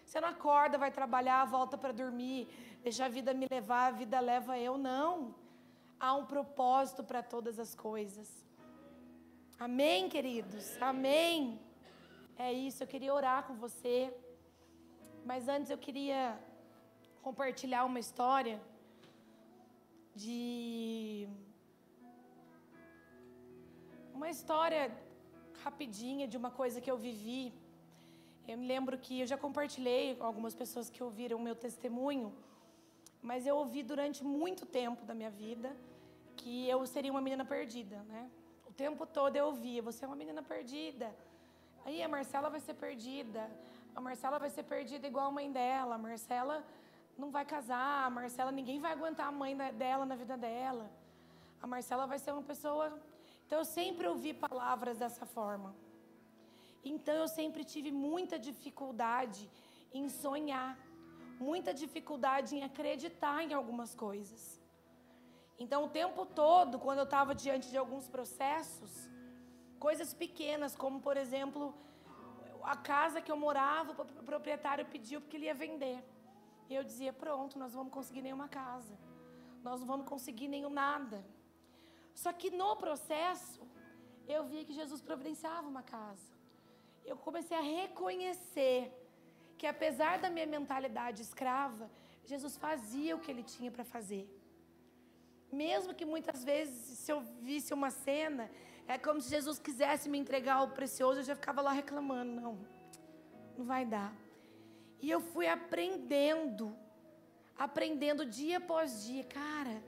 Você 0.05 0.19
não 0.21 0.29
acorda, 0.35 0.83
vai 0.85 0.91
trabalhar, 0.99 1.41
volta 1.57 1.75
para 1.81 1.99
dormir, 2.03 2.41
deixa 2.87 3.03
a 3.05 3.13
vida 3.17 3.33
me 3.41 3.47
levar, 3.57 3.83
a 3.87 3.97
vida 4.01 4.19
leva 4.31 4.59
eu. 4.69 4.75
Não. 4.89 5.11
Há 5.99 6.11
um 6.21 6.25
propósito 6.35 7.03
para 7.03 7.23
todas 7.35 7.57
as 7.65 7.73
coisas. 7.89 8.29
Amém, 9.67 10.09
queridos? 10.15 10.65
Amém. 10.93 11.39
É 12.37 12.51
isso, 12.51 12.83
eu 12.83 12.87
queria 12.87 13.13
orar 13.13 13.43
com 13.47 13.55
você. 13.55 14.13
Mas 15.23 15.47
antes 15.47 15.69
eu 15.71 15.77
queria 15.77 16.37
compartilhar 17.21 17.85
uma 17.85 17.99
história 17.99 18.61
de. 20.15 21.27
Uma 24.13 24.29
história 24.29 24.83
rapidinha 25.63 26.27
de 26.27 26.37
uma 26.37 26.51
coisa 26.51 26.79
que 26.79 26.91
eu 26.91 26.97
vivi 26.97 27.53
Eu 28.47 28.57
me 28.59 28.67
lembro 28.67 28.97
que 28.97 29.21
eu 29.21 29.27
já 29.27 29.37
compartilhei 29.37 30.15
com 30.15 30.23
algumas 30.23 30.53
pessoas 30.53 30.89
que 30.89 31.01
ouviram 31.01 31.37
o 31.37 31.41
meu 31.41 31.55
testemunho, 31.55 32.27
mas 33.29 33.47
eu 33.47 33.55
ouvi 33.57 33.81
durante 33.81 34.23
muito 34.23 34.65
tempo 34.67 35.03
da 35.03 35.15
minha 35.15 35.31
vida 35.31 35.75
que 36.37 36.69
eu 36.69 36.85
seria 36.85 37.11
uma 37.11 37.21
menina 37.21 37.43
perdida, 37.43 37.97
né? 38.03 38.29
O 38.69 38.71
tempo 38.71 39.03
todo 39.07 39.35
eu 39.35 39.47
ouvia, 39.47 39.81
você 39.81 40.05
é 40.05 40.07
uma 40.07 40.15
menina 40.15 40.43
perdida. 40.43 41.07
Aí 41.85 42.01
a 42.01 42.09
Marcela 42.15 42.49
vai 42.49 42.59
ser 42.59 42.73
perdida. 42.73 43.43
A 43.95 44.01
Marcela 44.01 44.37
vai 44.39 44.49
ser 44.49 44.63
perdida 44.63 45.07
igual 45.07 45.27
a 45.27 45.31
mãe 45.31 45.51
dela. 45.51 45.95
A 45.95 45.97
Marcela 45.97 46.65
não 47.17 47.29
vai 47.29 47.45
casar. 47.45 48.05
A 48.05 48.09
Marcela, 48.09 48.51
ninguém 48.51 48.79
vai 48.79 48.91
aguentar 48.91 49.27
a 49.27 49.31
mãe 49.31 49.55
dela 49.83 50.05
na 50.05 50.15
vida 50.15 50.35
dela. 50.35 50.89
A 51.61 51.67
Marcela 51.67 52.05
vai 52.05 52.19
ser 52.19 52.31
uma 52.31 52.41
pessoa. 52.41 52.87
Então 53.45 53.59
eu 53.59 53.65
sempre 53.65 54.07
ouvi 54.07 54.33
palavras 54.33 54.97
dessa 54.97 55.25
forma. 55.25 55.75
Então 56.83 57.15
eu 57.23 57.27
sempre 57.27 57.63
tive 57.63 57.91
muita 57.91 58.37
dificuldade 58.37 59.49
em 59.93 60.07
sonhar, 60.09 60.77
muita 61.39 61.73
dificuldade 61.73 62.55
em 62.55 62.63
acreditar 62.63 63.43
em 63.43 63.53
algumas 63.53 63.93
coisas. 63.95 64.43
Então 65.57 65.85
o 65.85 65.89
tempo 65.89 66.25
todo, 66.25 66.77
quando 66.77 66.99
eu 66.99 67.09
estava 67.09 67.33
diante 67.33 67.69
de 67.69 67.77
alguns 67.77 68.07
processos, 68.07 69.09
coisas 69.87 70.13
pequenas, 70.23 70.75
como 70.83 70.97
por 71.07 71.15
exemplo, 71.23 71.61
a 72.75 72.75
casa 72.91 73.21
que 73.23 73.31
eu 73.33 73.39
morava, 73.47 73.91
o 73.91 74.25
proprietário 74.31 74.85
pediu 74.93 75.19
porque 75.21 75.37
ele 75.37 75.47
ia 75.49 75.57
vender. 75.65 75.99
E 76.69 76.75
eu 76.79 76.83
dizia: 76.83 77.13
pronto, 77.23 77.59
nós 77.61 77.71
não 77.71 77.79
vamos 77.81 77.93
conseguir 77.97 78.21
nenhuma 78.27 78.47
casa, 78.61 78.95
nós 79.67 79.79
não 79.81 79.87
vamos 79.93 80.07
conseguir 80.13 80.47
nenhum 80.55 80.73
nada. 80.85 81.19
Só 82.23 82.31
que 82.39 82.49
no 82.61 82.71
processo, 82.85 83.61
eu 84.35 84.41
via 84.51 84.63
que 84.67 84.73
Jesus 84.81 85.01
providenciava 85.09 85.67
uma 85.75 85.83
casa 85.83 86.35
eu 87.05 87.15
comecei 87.15 87.55
a 87.57 87.61
reconhecer 87.61 88.79
que 89.57 89.67
apesar 89.67 90.13
da 90.19 90.29
minha 90.29 90.47
mentalidade 90.47 91.21
escrava, 91.21 91.89
Jesus 92.25 92.57
fazia 92.57 93.15
o 93.15 93.19
que 93.19 93.31
ele 93.31 93.43
tinha 93.43 93.71
para 93.71 93.85
fazer. 93.95 94.25
Mesmo 95.51 95.93
que 95.93 96.05
muitas 96.13 96.43
vezes, 96.43 96.97
se 96.97 97.11
eu 97.11 97.21
visse 97.49 97.73
uma 97.73 97.91
cena, 97.91 98.49
é 98.87 98.97
como 98.97 99.19
se 99.21 99.29
Jesus 99.29 99.57
quisesse 99.57 100.07
me 100.07 100.17
entregar 100.17 100.61
o 100.61 100.69
precioso, 100.69 101.19
eu 101.19 101.23
já 101.23 101.35
ficava 101.35 101.61
lá 101.61 101.71
reclamando. 101.71 102.31
Não, 102.39 102.57
não 103.57 103.65
vai 103.65 103.85
dar. 103.85 104.13
E 105.01 105.09
eu 105.09 105.19
fui 105.19 105.47
aprendendo, 105.47 106.75
aprendendo 107.57 108.25
dia 108.25 108.57
após 108.57 109.05
dia. 109.05 109.23
Cara, 109.23 109.81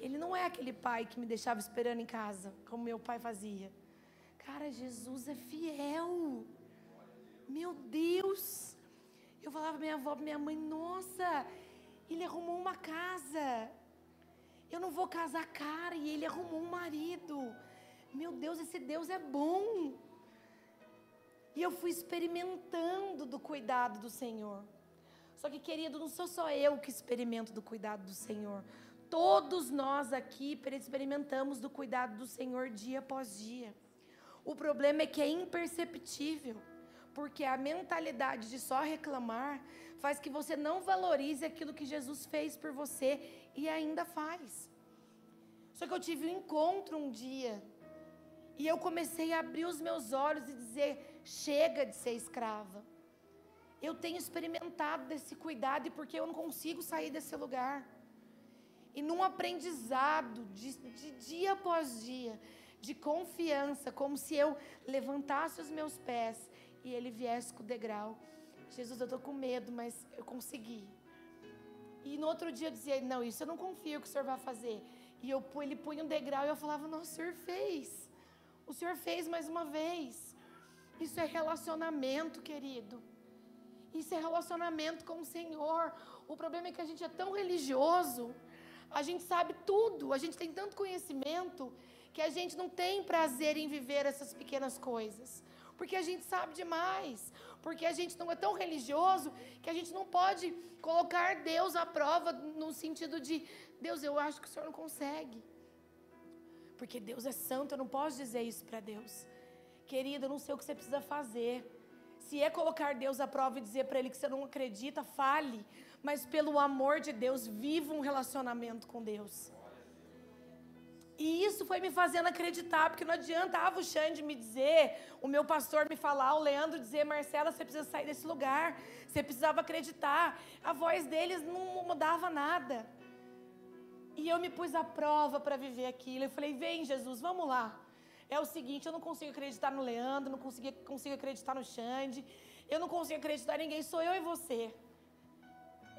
ele 0.00 0.18
não 0.18 0.34
é 0.34 0.44
aquele 0.44 0.72
pai 0.72 1.06
que 1.06 1.20
me 1.20 1.26
deixava 1.26 1.60
esperando 1.60 2.00
em 2.00 2.06
casa, 2.06 2.52
como 2.68 2.82
meu 2.82 2.98
pai 2.98 3.18
fazia. 3.18 3.70
Cara, 4.38 4.70
Jesus 4.70 5.28
é 5.28 5.34
fiel. 5.34 6.44
Meu 7.48 7.74
Deus. 7.74 8.76
Eu 9.42 9.50
falava 9.50 9.72
para 9.72 9.80
minha 9.80 9.94
avó, 9.94 10.14
para 10.14 10.24
minha 10.24 10.38
mãe, 10.38 10.56
nossa, 10.56 11.46
ele 12.10 12.24
arrumou 12.24 12.56
uma 12.56 12.74
casa. 12.74 13.70
Eu 14.70 14.80
não 14.80 14.90
vou 14.90 15.06
casar 15.06 15.46
cara 15.46 15.94
e 15.94 16.08
ele 16.08 16.26
arrumou 16.26 16.60
um 16.60 16.70
marido. 16.70 17.54
Meu 18.14 18.32
Deus, 18.32 18.58
esse 18.58 18.78
Deus 18.78 19.08
é 19.08 19.18
bom. 19.18 19.94
E 21.56 21.62
eu 21.62 21.70
fui 21.70 21.90
experimentando 21.90 23.24
do 23.26 23.38
cuidado 23.38 23.98
do 23.98 24.10
Senhor. 24.10 24.62
Só 25.36 25.50
que, 25.50 25.58
querido, 25.58 25.98
não 25.98 26.08
sou 26.08 26.26
só 26.26 26.50
eu 26.50 26.78
que 26.78 26.90
experimento 26.90 27.52
do 27.52 27.62
cuidado 27.62 28.04
do 28.04 28.14
Senhor. 28.14 28.62
Todos 29.10 29.70
nós 29.70 30.12
aqui 30.12 30.58
experimentamos 30.72 31.58
do 31.58 31.68
cuidado 31.68 32.16
do 32.16 32.26
Senhor 32.26 32.70
dia 32.70 33.00
após 33.00 33.38
dia. 33.38 33.74
O 34.44 34.54
problema 34.54 35.02
é 35.02 35.06
que 35.06 35.20
é 35.20 35.28
imperceptível, 35.28 36.56
porque 37.12 37.44
a 37.44 37.56
mentalidade 37.56 38.48
de 38.48 38.58
só 38.58 38.80
reclamar 38.80 39.62
faz 39.98 40.18
que 40.18 40.30
você 40.30 40.56
não 40.56 40.80
valorize 40.80 41.44
aquilo 41.44 41.74
que 41.74 41.84
Jesus 41.84 42.24
fez 42.26 42.56
por 42.56 42.72
você 42.72 43.20
e 43.54 43.68
ainda 43.68 44.04
faz. 44.04 44.68
Só 45.74 45.86
que 45.86 45.94
eu 45.94 46.00
tive 46.00 46.26
um 46.26 46.38
encontro 46.38 46.96
um 46.96 47.10
dia 47.10 47.62
e 48.58 48.66
eu 48.66 48.78
comecei 48.78 49.32
a 49.32 49.40
abrir 49.40 49.64
os 49.64 49.80
meus 49.80 50.12
olhos 50.12 50.48
e 50.48 50.52
dizer: 50.52 51.20
chega 51.24 51.84
de 51.86 51.94
ser 51.96 52.12
escrava. 52.12 52.84
Eu 53.80 53.94
tenho 53.94 54.16
experimentado 54.16 55.06
desse 55.06 55.34
cuidado 55.34 55.86
e 55.88 55.90
porque 55.90 56.18
eu 56.18 56.26
não 56.26 56.34
consigo 56.34 56.82
sair 56.82 57.10
desse 57.10 57.34
lugar. 57.34 57.86
E 58.94 59.02
num 59.02 59.22
aprendizado 59.22 60.44
de, 60.52 60.74
de 60.74 61.10
dia 61.12 61.52
após 61.52 62.04
dia, 62.04 62.38
de 62.80 62.94
confiança, 62.94 63.90
como 63.90 64.16
se 64.16 64.34
eu 64.34 64.56
levantasse 64.86 65.60
os 65.60 65.70
meus 65.70 65.96
pés 65.98 66.50
e 66.84 66.92
ele 66.92 67.10
viesse 67.10 67.52
com 67.54 67.62
o 67.62 67.66
degrau. 67.66 68.18
Jesus, 68.70 69.00
eu 69.00 69.04
estou 69.04 69.18
com 69.18 69.32
medo, 69.32 69.70
mas 69.70 70.06
eu 70.16 70.24
consegui. 70.24 70.86
E 72.04 72.16
no 72.16 72.26
outro 72.26 72.50
dia 72.50 72.68
eu 72.68 72.72
dizia: 72.72 73.00
Não, 73.00 73.22
isso 73.22 73.42
eu 73.42 73.46
não 73.46 73.56
confio 73.56 74.00
que 74.00 74.06
o 74.06 74.10
senhor 74.10 74.24
vai 74.24 74.38
fazer. 74.38 74.82
E 75.22 75.30
eu, 75.30 75.42
ele 75.60 75.76
punha 75.76 76.02
um 76.04 76.08
degrau 76.08 76.44
e 76.44 76.48
eu 76.48 76.56
falava: 76.56 76.88
Não, 76.88 77.00
o 77.00 77.04
senhor 77.04 77.32
fez. 77.32 78.01
O 78.72 78.74
senhor 78.74 78.96
fez 79.06 79.24
mais 79.32 79.46
uma 79.54 79.64
vez. 79.78 80.10
Isso 81.04 81.16
é 81.24 81.26
relacionamento, 81.38 82.36
querido. 82.48 82.96
Isso 84.00 84.12
é 84.14 84.20
relacionamento 84.28 85.04
com 85.08 85.16
o 85.20 85.26
Senhor. 85.32 85.82
O 86.26 86.34
problema 86.42 86.68
é 86.68 86.72
que 86.76 86.80
a 86.84 86.88
gente 86.90 87.04
é 87.08 87.10
tão 87.20 87.30
religioso, 87.40 88.24
a 88.98 89.02
gente 89.08 89.22
sabe 89.32 89.52
tudo, 89.72 90.14
a 90.16 90.18
gente 90.22 90.38
tem 90.42 90.50
tanto 90.60 90.80
conhecimento 90.82 91.70
que 92.14 92.22
a 92.28 92.30
gente 92.30 92.56
não 92.60 92.68
tem 92.82 93.04
prazer 93.12 93.54
em 93.58 93.68
viver 93.76 94.06
essas 94.12 94.32
pequenas 94.40 94.78
coisas. 94.90 95.30
Porque 95.76 95.96
a 96.02 96.04
gente 96.08 96.24
sabe 96.32 96.54
demais. 96.62 97.20
Porque 97.60 97.84
a 97.92 97.94
gente 98.00 98.16
não 98.20 98.30
é 98.34 98.36
tão 98.46 98.54
religioso 98.64 99.30
que 99.62 99.68
a 99.68 99.76
gente 99.78 99.92
não 99.98 100.06
pode 100.18 100.46
colocar 100.88 101.28
Deus 101.52 101.76
à 101.76 101.84
prova 101.84 102.32
no 102.32 102.72
sentido 102.72 103.20
de 103.20 103.36
Deus, 103.86 104.02
eu 104.02 104.18
acho 104.18 104.40
que 104.40 104.48
o 104.48 104.50
Senhor 104.50 104.64
não 104.64 104.80
consegue. 104.84 105.40
Porque 106.82 106.98
Deus 106.98 107.24
é 107.30 107.34
santo, 107.48 107.74
eu 107.74 107.80
não 107.82 107.86
posso 107.86 108.16
dizer 108.22 108.42
isso 108.42 108.62
para 108.68 108.80
Deus. 108.80 109.12
Querida, 109.90 110.24
eu 110.24 110.30
não 110.34 110.40
sei 110.44 110.52
o 110.52 110.58
que 110.58 110.64
você 110.64 110.74
precisa 110.78 111.00
fazer. 111.00 111.54
Se 112.24 112.42
é 112.46 112.48
colocar 112.50 112.90
Deus 113.02 113.20
à 113.24 113.26
prova 113.34 113.58
e 113.58 113.66
dizer 113.68 113.84
para 113.84 114.00
Ele 114.00 114.10
que 114.10 114.16
você 114.16 114.28
não 114.34 114.42
acredita, 114.48 115.04
fale. 115.04 115.64
Mas 116.02 116.26
pelo 116.34 116.58
amor 116.58 116.98
de 116.98 117.12
Deus, 117.12 117.46
viva 117.46 117.94
um 117.94 118.00
relacionamento 118.00 118.88
com 118.88 119.00
Deus. 119.00 119.52
E 121.16 121.44
isso 121.44 121.64
foi 121.70 121.78
me 121.78 121.92
fazendo 122.00 122.26
acreditar, 122.26 122.90
porque 122.90 123.04
não 123.04 123.14
adiantava 123.14 123.78
o 123.78 123.84
Xande 123.84 124.20
me 124.30 124.34
dizer, 124.34 124.82
o 125.20 125.28
meu 125.28 125.44
pastor 125.44 125.88
me 125.88 125.94
falar, 125.94 126.34
o 126.34 126.44
Leandro 126.48 126.80
dizer, 126.80 127.04
Marcela, 127.04 127.52
você 127.52 127.64
precisa 127.64 127.88
sair 127.88 128.06
desse 128.06 128.26
lugar. 128.26 128.76
Você 129.06 129.22
precisava 129.22 129.60
acreditar. 129.60 130.36
A 130.64 130.72
voz 130.72 131.06
deles 131.06 131.44
não 131.44 131.84
mudava 131.84 132.28
nada. 132.28 132.84
E 134.16 134.28
eu 134.28 134.38
me 134.38 134.50
pus 134.50 134.74
à 134.74 134.84
prova 134.84 135.38
para 135.40 135.56
viver 135.56 135.86
aquilo. 135.86 136.24
Eu 136.24 136.30
falei, 136.30 136.52
vem 136.54 136.84
Jesus, 136.84 137.20
vamos 137.20 137.46
lá. 137.46 137.78
É 138.28 138.38
o 138.40 138.44
seguinte, 138.44 138.86
eu 138.86 138.92
não 138.92 139.00
consigo 139.00 139.30
acreditar 139.30 139.70
no 139.70 139.82
Leandro, 139.82 140.30
não 140.30 140.38
consigo, 140.38 140.72
consigo 140.84 141.14
acreditar 141.14 141.54
no 141.54 141.64
Xande, 141.64 142.24
eu 142.68 142.78
não 142.80 142.88
consigo 142.88 143.18
acreditar 143.18 143.56
em 143.56 143.64
ninguém, 143.64 143.82
sou 143.82 144.02
eu 144.02 144.14
e 144.14 144.20
você. 144.20 144.60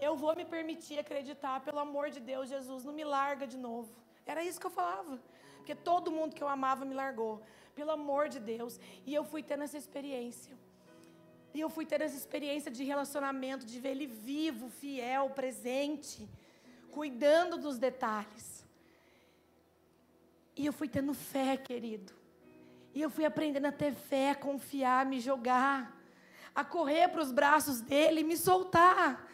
Eu 0.01 0.15
vou 0.15 0.35
me 0.35 0.45
permitir 0.53 0.97
acreditar, 0.99 1.55
pelo 1.67 1.79
amor 1.79 2.09
de 2.09 2.19
Deus, 2.19 2.49
Jesus, 2.49 2.83
não 2.83 2.93
me 2.93 3.03
larga 3.03 3.45
de 3.45 3.57
novo. 3.57 3.93
Era 4.25 4.43
isso 4.43 4.59
que 4.59 4.65
eu 4.65 4.71
falava. 4.71 5.19
Porque 5.57 5.75
todo 5.75 6.11
mundo 6.11 6.35
que 6.35 6.43
eu 6.43 6.47
amava 6.47 6.83
me 6.83 6.95
largou. 7.01 7.41
Pelo 7.75 7.91
amor 7.91 8.27
de 8.27 8.39
Deus. 8.39 8.79
E 9.05 9.13
eu 9.13 9.23
fui 9.23 9.41
tendo 9.43 9.63
essa 9.63 9.77
experiência. 9.77 10.53
E 11.53 11.59
eu 11.59 11.69
fui 11.69 11.85
tendo 11.85 12.01
essa 12.01 12.17
experiência 12.17 12.71
de 12.71 12.83
relacionamento, 12.83 13.65
de 13.65 13.79
ver 13.79 13.91
ele 13.91 14.07
vivo, 14.07 14.69
fiel, 14.69 15.29
presente, 15.29 16.27
cuidando 16.93 17.57
dos 17.57 17.77
detalhes. 17.77 18.65
E 20.55 20.65
eu 20.65 20.73
fui 20.73 20.87
tendo 20.87 21.13
fé, 21.13 21.57
querido. 21.57 22.13
E 22.93 23.01
eu 23.01 23.09
fui 23.09 23.25
aprendendo 23.25 23.65
a 23.65 23.71
ter 23.71 23.93
fé, 23.93 24.31
a 24.31 24.35
confiar, 24.35 25.01
a 25.01 25.09
me 25.09 25.19
jogar, 25.19 25.99
a 26.53 26.63
correr 26.63 27.07
para 27.09 27.21
os 27.21 27.31
braços 27.31 27.81
dele 27.81 28.21
e 28.21 28.23
me 28.23 28.37
soltar. 28.37 29.27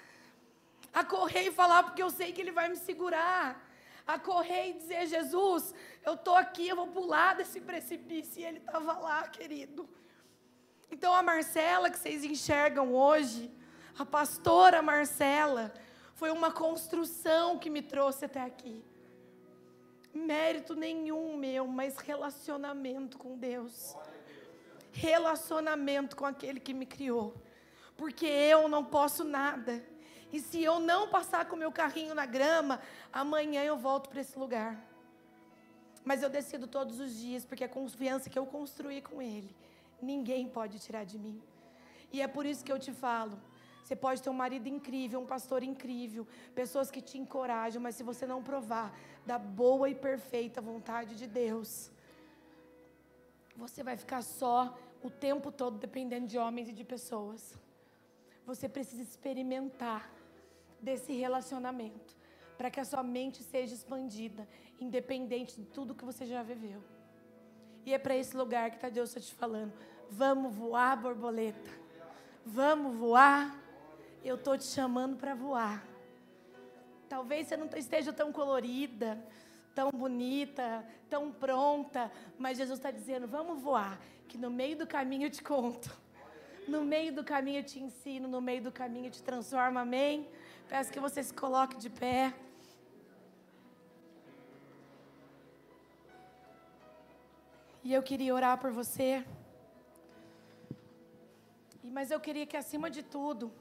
A 0.94 1.04
correr 1.04 1.44
e 1.44 1.52
falar 1.52 1.84
porque 1.84 2.02
eu 2.02 2.10
sei 2.10 2.32
que 2.32 2.42
ele 2.42 2.52
vai 2.52 2.70
me 2.70 2.78
segurar 2.78 3.70
a 4.10 4.18
correr 4.18 4.70
e 4.70 4.74
dizer: 4.74 5.06
Jesus, 5.06 5.74
eu 6.04 6.16
estou 6.16 6.36
aqui, 6.36 6.68
eu 6.68 6.76
vou 6.76 6.88
pular 6.88 7.36
desse 7.36 7.62
precipício. 7.62 8.42
E 8.42 8.46
ele 8.46 8.58
estava 8.58 8.94
lá, 8.94 9.28
querido. 9.28 9.88
Então 10.92 11.14
a 11.14 11.22
Marcela 11.22 11.92
que 11.92 12.00
vocês 12.00 12.24
enxergam 12.24 12.92
hoje, 12.94 13.52
a 13.98 14.04
pastora 14.04 14.82
Marcela, 14.82 15.72
foi 16.20 16.32
uma 16.32 16.52
construção 16.52 17.58
que 17.58 17.70
me 17.70 17.82
trouxe 17.82 18.26
até 18.26 18.42
aqui. 18.42 18.84
Mérito 20.14 20.76
nenhum 20.76 21.38
meu, 21.38 21.66
mas 21.66 21.96
relacionamento 21.96 23.18
com 23.18 23.38
Deus. 23.38 23.96
Relacionamento 24.92 26.18
com 26.18 26.26
aquele 26.26 26.60
que 26.60 26.74
me 26.74 26.86
criou. 26.86 27.34
Porque 27.96 28.26
eu 28.26 28.68
não 28.68 28.84
posso 28.84 29.24
nada. 29.24 29.82
E 30.34 30.42
se 30.42 30.62
eu 30.62 30.78
não 30.82 31.08
passar 31.08 31.46
com 31.46 31.56
o 31.56 31.60
meu 31.60 31.72
carrinho 31.72 32.14
na 32.14 32.26
grama, 32.26 32.82
amanhã 33.14 33.64
eu 33.64 33.78
volto 33.78 34.10
para 34.10 34.20
esse 34.20 34.38
lugar. 34.38 34.78
Mas 36.04 36.22
eu 36.22 36.30
decido 36.30 36.68
todos 36.68 37.00
os 37.00 37.16
dias, 37.16 37.46
porque 37.46 37.64
a 37.64 37.70
confiança 37.70 38.30
que 38.30 38.38
eu 38.38 38.46
construí 38.46 39.02
com 39.02 39.22
Ele, 39.22 39.56
ninguém 40.02 40.50
pode 40.50 40.80
tirar 40.80 41.06
de 41.06 41.18
mim. 41.18 41.42
E 42.12 42.22
é 42.22 42.28
por 42.28 42.46
isso 42.46 42.66
que 42.66 42.74
eu 42.74 42.80
te 42.80 42.92
falo. 42.92 43.40
Você 43.90 43.96
pode 43.96 44.22
ter 44.22 44.30
um 44.30 44.34
marido 44.34 44.70
incrível, 44.70 45.20
um 45.20 45.26
pastor 45.26 45.64
incrível, 45.64 46.28
pessoas 46.54 46.92
que 46.92 47.02
te 47.02 47.18
encorajam, 47.18 47.82
mas 47.82 47.96
se 47.96 48.04
você 48.04 48.28
não 48.28 48.44
provar 48.44 48.96
da 49.26 49.40
boa 49.40 49.90
e 49.90 49.96
perfeita 49.96 50.62
vontade 50.62 51.16
de 51.16 51.26
Deus, 51.26 51.90
você 53.58 53.82
vai 53.82 53.98
ficar 53.98 54.22
só 54.22 54.78
o 55.02 55.10
tempo 55.10 55.52
todo 55.52 55.80
dependendo 55.80 56.28
de 56.28 56.38
homens 56.38 56.70
e 56.70 56.72
de 56.72 56.84
pessoas. 56.84 57.58
Você 58.46 58.70
precisa 58.70 59.02
experimentar 59.02 60.08
desse 60.80 61.14
relacionamento 61.14 62.16
para 62.60 62.70
que 62.70 62.80
a 62.80 62.86
sua 62.86 63.02
mente 63.02 63.42
seja 63.42 63.74
expandida, 63.74 64.48
independente 64.80 65.56
de 65.56 65.66
tudo 65.66 65.96
que 65.96 66.06
você 66.06 66.28
já 66.28 66.44
viveu. 66.44 66.84
E 67.88 67.92
é 67.92 67.98
para 67.98 68.16
esse 68.16 68.38
lugar 68.38 68.70
que 68.70 68.76
está 68.76 68.90
Deus 68.90 69.16
te 69.16 69.34
falando. 69.34 69.74
Vamos 70.12 70.54
voar, 70.54 70.96
borboleta. 70.96 71.72
Vamos 72.46 72.96
voar. 72.96 73.68
Eu 74.24 74.36
estou 74.36 74.58
te 74.58 74.66
chamando 74.66 75.16
para 75.16 75.34
voar. 75.34 75.86
Talvez 77.08 77.48
você 77.48 77.56
não 77.56 77.70
esteja 77.76 78.12
tão 78.12 78.32
colorida, 78.32 79.18
tão 79.74 79.90
bonita, 79.92 80.86
tão 81.10 81.32
pronta, 81.32 82.12
mas 82.38 82.58
Jesus 82.58 82.80
está 82.80 82.92
dizendo: 82.92 83.28
vamos 83.28 83.62
voar, 83.62 84.00
que 84.28 84.38
no 84.38 84.50
meio 84.50 84.78
do 84.78 84.86
caminho 84.86 85.28
eu 85.28 85.32
te 85.32 85.42
conto. 85.42 85.90
No 86.68 86.84
meio 86.84 87.12
do 87.14 87.24
caminho 87.24 87.60
eu 87.60 87.64
te 87.64 87.80
ensino, 87.80 88.28
no 88.28 88.42
meio 88.42 88.62
do 88.62 88.72
caminho 88.72 89.08
eu 89.08 89.12
te 89.12 89.24
transformo, 89.24 89.80
amém? 89.80 90.28
Peço 90.68 90.92
que 90.92 91.00
você 91.00 91.24
se 91.24 91.34
coloque 91.34 91.78
de 91.78 91.90
pé. 91.90 92.34
E 97.84 97.94
eu 97.94 98.04
queria 98.04 98.36
orar 98.36 98.60
por 98.60 98.72
você. 98.72 99.26
Mas 101.82 102.12
eu 102.12 102.20
queria 102.20 102.46
que, 102.46 102.56
acima 102.56 102.88
de 102.88 103.02
tudo, 103.02 103.52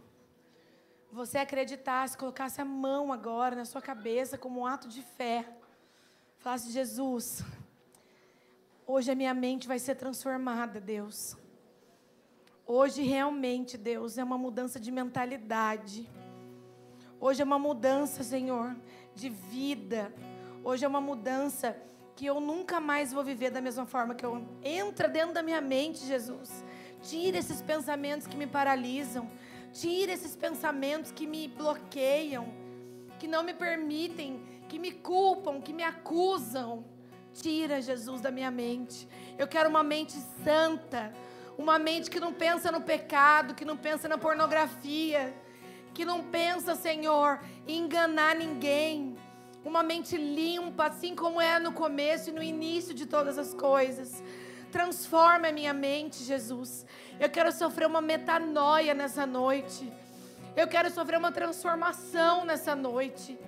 você 1.10 1.38
acreditasse, 1.38 2.16
colocasse 2.16 2.60
a 2.60 2.64
mão 2.64 3.12
agora 3.12 3.56
na 3.56 3.64
sua 3.64 3.80
cabeça 3.80 4.36
como 4.36 4.60
um 4.60 4.66
ato 4.66 4.88
de 4.88 5.02
fé. 5.02 5.48
Falasse, 6.38 6.70
Jesus, 6.70 7.42
hoje 8.86 9.10
a 9.10 9.14
minha 9.14 9.34
mente 9.34 9.66
vai 9.66 9.78
ser 9.78 9.94
transformada, 9.94 10.80
Deus. 10.80 11.36
Hoje 12.66 13.02
realmente, 13.02 13.78
Deus, 13.78 14.18
é 14.18 14.24
uma 14.24 14.36
mudança 14.36 14.78
de 14.78 14.90
mentalidade. 14.90 16.08
Hoje 17.18 17.40
é 17.40 17.44
uma 17.44 17.58
mudança, 17.58 18.22
Senhor, 18.22 18.76
de 19.14 19.30
vida. 19.30 20.12
Hoje 20.62 20.84
é 20.84 20.88
uma 20.88 21.00
mudança 21.00 21.76
que 22.14 22.26
eu 22.26 22.40
nunca 22.40 22.78
mais 22.78 23.12
vou 23.12 23.24
viver 23.24 23.50
da 23.50 23.60
mesma 23.60 23.86
forma 23.86 24.14
que 24.14 24.26
eu 24.26 24.46
entra 24.62 25.08
dentro 25.08 25.32
da 25.32 25.42
minha 25.42 25.60
mente, 25.60 26.04
Jesus. 26.04 26.64
Tira 27.02 27.38
esses 27.38 27.62
pensamentos 27.62 28.26
que 28.26 28.36
me 28.36 28.46
paralisam. 28.46 29.28
Tira 29.72 30.12
esses 30.12 30.34
pensamentos 30.34 31.10
que 31.10 31.26
me 31.26 31.48
bloqueiam, 31.48 32.52
que 33.18 33.26
não 33.26 33.42
me 33.42 33.54
permitem, 33.54 34.42
que 34.68 34.78
me 34.78 34.90
culpam, 34.90 35.60
que 35.60 35.72
me 35.72 35.82
acusam. 35.82 36.84
Tira, 37.32 37.80
Jesus, 37.80 38.20
da 38.20 38.30
minha 38.30 38.50
mente. 38.50 39.08
Eu 39.38 39.46
quero 39.46 39.68
uma 39.68 39.82
mente 39.82 40.16
santa, 40.42 41.12
uma 41.56 41.78
mente 41.78 42.10
que 42.10 42.18
não 42.18 42.32
pensa 42.32 42.72
no 42.72 42.80
pecado, 42.80 43.54
que 43.54 43.64
não 43.64 43.76
pensa 43.76 44.08
na 44.08 44.18
pornografia, 44.18 45.34
que 45.94 46.04
não 46.04 46.24
pensa, 46.24 46.74
Senhor, 46.74 47.40
em 47.66 47.84
enganar 47.84 48.34
ninguém 48.34 49.16
uma 49.64 49.82
mente 49.82 50.16
limpa, 50.16 50.86
assim 50.86 51.14
como 51.14 51.40
é 51.40 51.58
no 51.58 51.72
começo 51.72 52.30
e 52.30 52.32
no 52.32 52.42
início 52.42 52.94
de 52.94 53.06
todas 53.06 53.38
as 53.38 53.52
coisas. 53.52 54.22
Transforma 54.70 55.48
a 55.48 55.52
minha 55.52 55.72
mente, 55.72 56.22
Jesus. 56.22 56.86
Eu 57.18 57.28
quero 57.30 57.50
sofrer 57.52 57.86
uma 57.86 58.00
metanoia 58.00 58.94
nessa 58.94 59.26
noite. 59.26 59.90
Eu 60.56 60.66
quero 60.66 60.90
sofrer 60.90 61.18
uma 61.18 61.32
transformação 61.32 62.44
nessa 62.44 62.74
noite. 62.74 63.38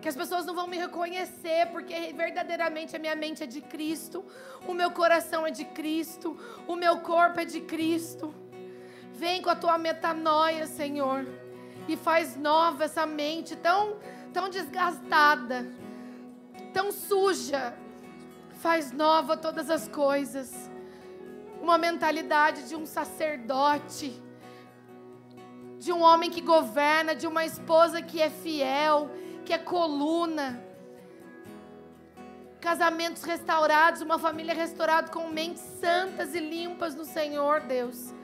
Que 0.00 0.08
as 0.08 0.16
pessoas 0.16 0.46
não 0.46 0.54
vão 0.54 0.66
me 0.66 0.78
reconhecer, 0.78 1.66
porque 1.72 2.12
verdadeiramente 2.14 2.96
a 2.96 2.98
minha 2.98 3.14
mente 3.14 3.42
é 3.42 3.46
de 3.46 3.60
Cristo, 3.60 4.24
o 4.66 4.72
meu 4.72 4.90
coração 4.90 5.46
é 5.46 5.50
de 5.50 5.64
Cristo, 5.64 6.38
o 6.66 6.74
meu 6.74 7.00
corpo 7.00 7.40
é 7.40 7.44
de 7.44 7.60
Cristo. 7.60 8.34
Vem 9.12 9.42
com 9.42 9.50
a 9.50 9.56
tua 9.56 9.76
metanoia, 9.76 10.66
Senhor, 10.66 11.26
e 11.86 11.96
faz 11.98 12.34
nova 12.34 12.84
essa 12.84 13.04
mente 13.04 13.54
tão 13.56 13.98
tão 14.32 14.48
desgastada, 14.48 15.66
tão 16.72 16.92
suja, 16.92 17.74
faz 18.62 18.92
nova 18.92 19.36
todas 19.36 19.70
as 19.70 19.88
coisas. 19.88 20.70
Uma 21.60 21.76
mentalidade 21.76 22.68
de 22.68 22.76
um 22.76 22.86
sacerdote, 22.86 24.20
de 25.78 25.92
um 25.92 26.00
homem 26.00 26.30
que 26.30 26.40
governa, 26.40 27.14
de 27.14 27.26
uma 27.26 27.44
esposa 27.44 28.00
que 28.00 28.20
é 28.20 28.30
fiel, 28.30 29.10
que 29.44 29.52
é 29.52 29.58
coluna. 29.58 30.62
Casamentos 32.60 33.22
restaurados, 33.22 34.02
uma 34.02 34.18
família 34.18 34.54
restaurada 34.54 35.10
com 35.10 35.28
mentes 35.28 35.62
santas 35.80 36.34
e 36.34 36.40
limpas 36.40 36.94
no 36.94 37.04
Senhor, 37.04 37.60
Deus. 37.60 38.14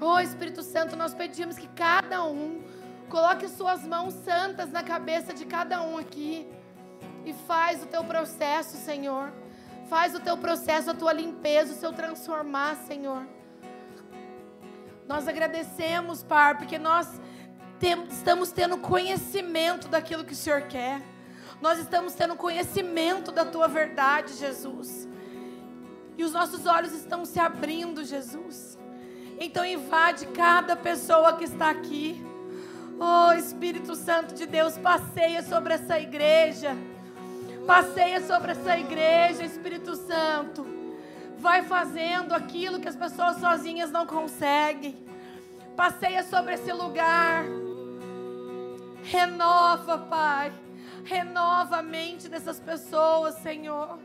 Oh 0.00 0.18
Espírito 0.20 0.62
Santo, 0.62 0.96
nós 0.96 1.14
pedimos 1.14 1.56
que 1.56 1.68
cada 1.68 2.24
um 2.24 2.62
Coloque 3.08 3.48
suas 3.48 3.86
mãos 3.86 4.14
santas 4.14 4.72
na 4.72 4.82
cabeça 4.82 5.32
de 5.32 5.44
cada 5.44 5.80
um 5.80 5.96
aqui. 5.96 6.46
E 7.26 7.32
faz 7.32 7.82
o 7.82 7.86
teu 7.86 8.04
processo, 8.04 8.76
Senhor. 8.76 9.32
Faz 9.90 10.14
o 10.14 10.20
teu 10.20 10.36
processo, 10.38 10.92
a 10.92 10.94
tua 10.94 11.12
limpeza, 11.12 11.72
o 11.72 11.76
seu 11.76 11.92
transformar, 11.92 12.76
Senhor. 12.86 13.26
Nós 15.08 15.26
agradecemos, 15.26 16.22
Pai, 16.22 16.56
porque 16.56 16.78
nós 16.78 17.20
estamos 18.10 18.52
tendo 18.52 18.78
conhecimento 18.78 19.88
daquilo 19.88 20.24
que 20.24 20.32
o 20.34 20.36
Senhor 20.36 20.62
quer. 20.62 21.02
Nós 21.60 21.80
estamos 21.80 22.14
tendo 22.14 22.36
conhecimento 22.36 23.32
da 23.32 23.44
tua 23.44 23.66
verdade, 23.66 24.34
Jesus. 24.34 25.08
E 26.16 26.22
os 26.22 26.32
nossos 26.32 26.64
olhos 26.64 26.92
estão 26.92 27.24
se 27.24 27.40
abrindo, 27.40 28.04
Jesus. 28.04 28.78
Então 29.38 29.64
invade 29.64 30.26
cada 30.28 30.76
pessoa 30.76 31.36
que 31.36 31.44
está 31.44 31.70
aqui. 31.70 32.24
Oh 33.00 33.32
Espírito 33.32 33.96
Santo 33.96 34.32
de 34.34 34.46
Deus, 34.46 34.78
passeia 34.78 35.42
sobre 35.42 35.74
essa 35.74 35.98
igreja. 35.98 36.76
Passeia 37.66 38.20
sobre 38.20 38.52
essa 38.52 38.78
igreja, 38.78 39.44
Espírito 39.44 39.96
Santo. 39.96 40.64
Vai 41.38 41.64
fazendo 41.64 42.32
aquilo 42.32 42.80
que 42.80 42.88
as 42.88 42.94
pessoas 42.94 43.38
sozinhas 43.38 43.90
não 43.90 44.06
conseguem. 44.06 44.96
Passeia 45.76 46.22
sobre 46.22 46.54
esse 46.54 46.72
lugar. 46.72 47.44
Renova, 49.02 49.98
Pai. 49.98 50.52
Renova 51.04 51.78
a 51.78 51.82
mente 51.82 52.28
dessas 52.28 52.60
pessoas, 52.60 53.34
Senhor. 53.36 53.98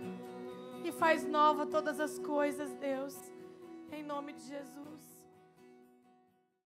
E 0.83 0.91
faz 0.91 1.23
nova 1.23 1.65
todas 1.67 1.99
as 1.99 2.17
coisas, 2.17 2.71
Deus. 2.73 3.15
Em 3.91 4.03
nome 4.03 4.33
de 4.33 4.41
Jesus. 4.41 4.90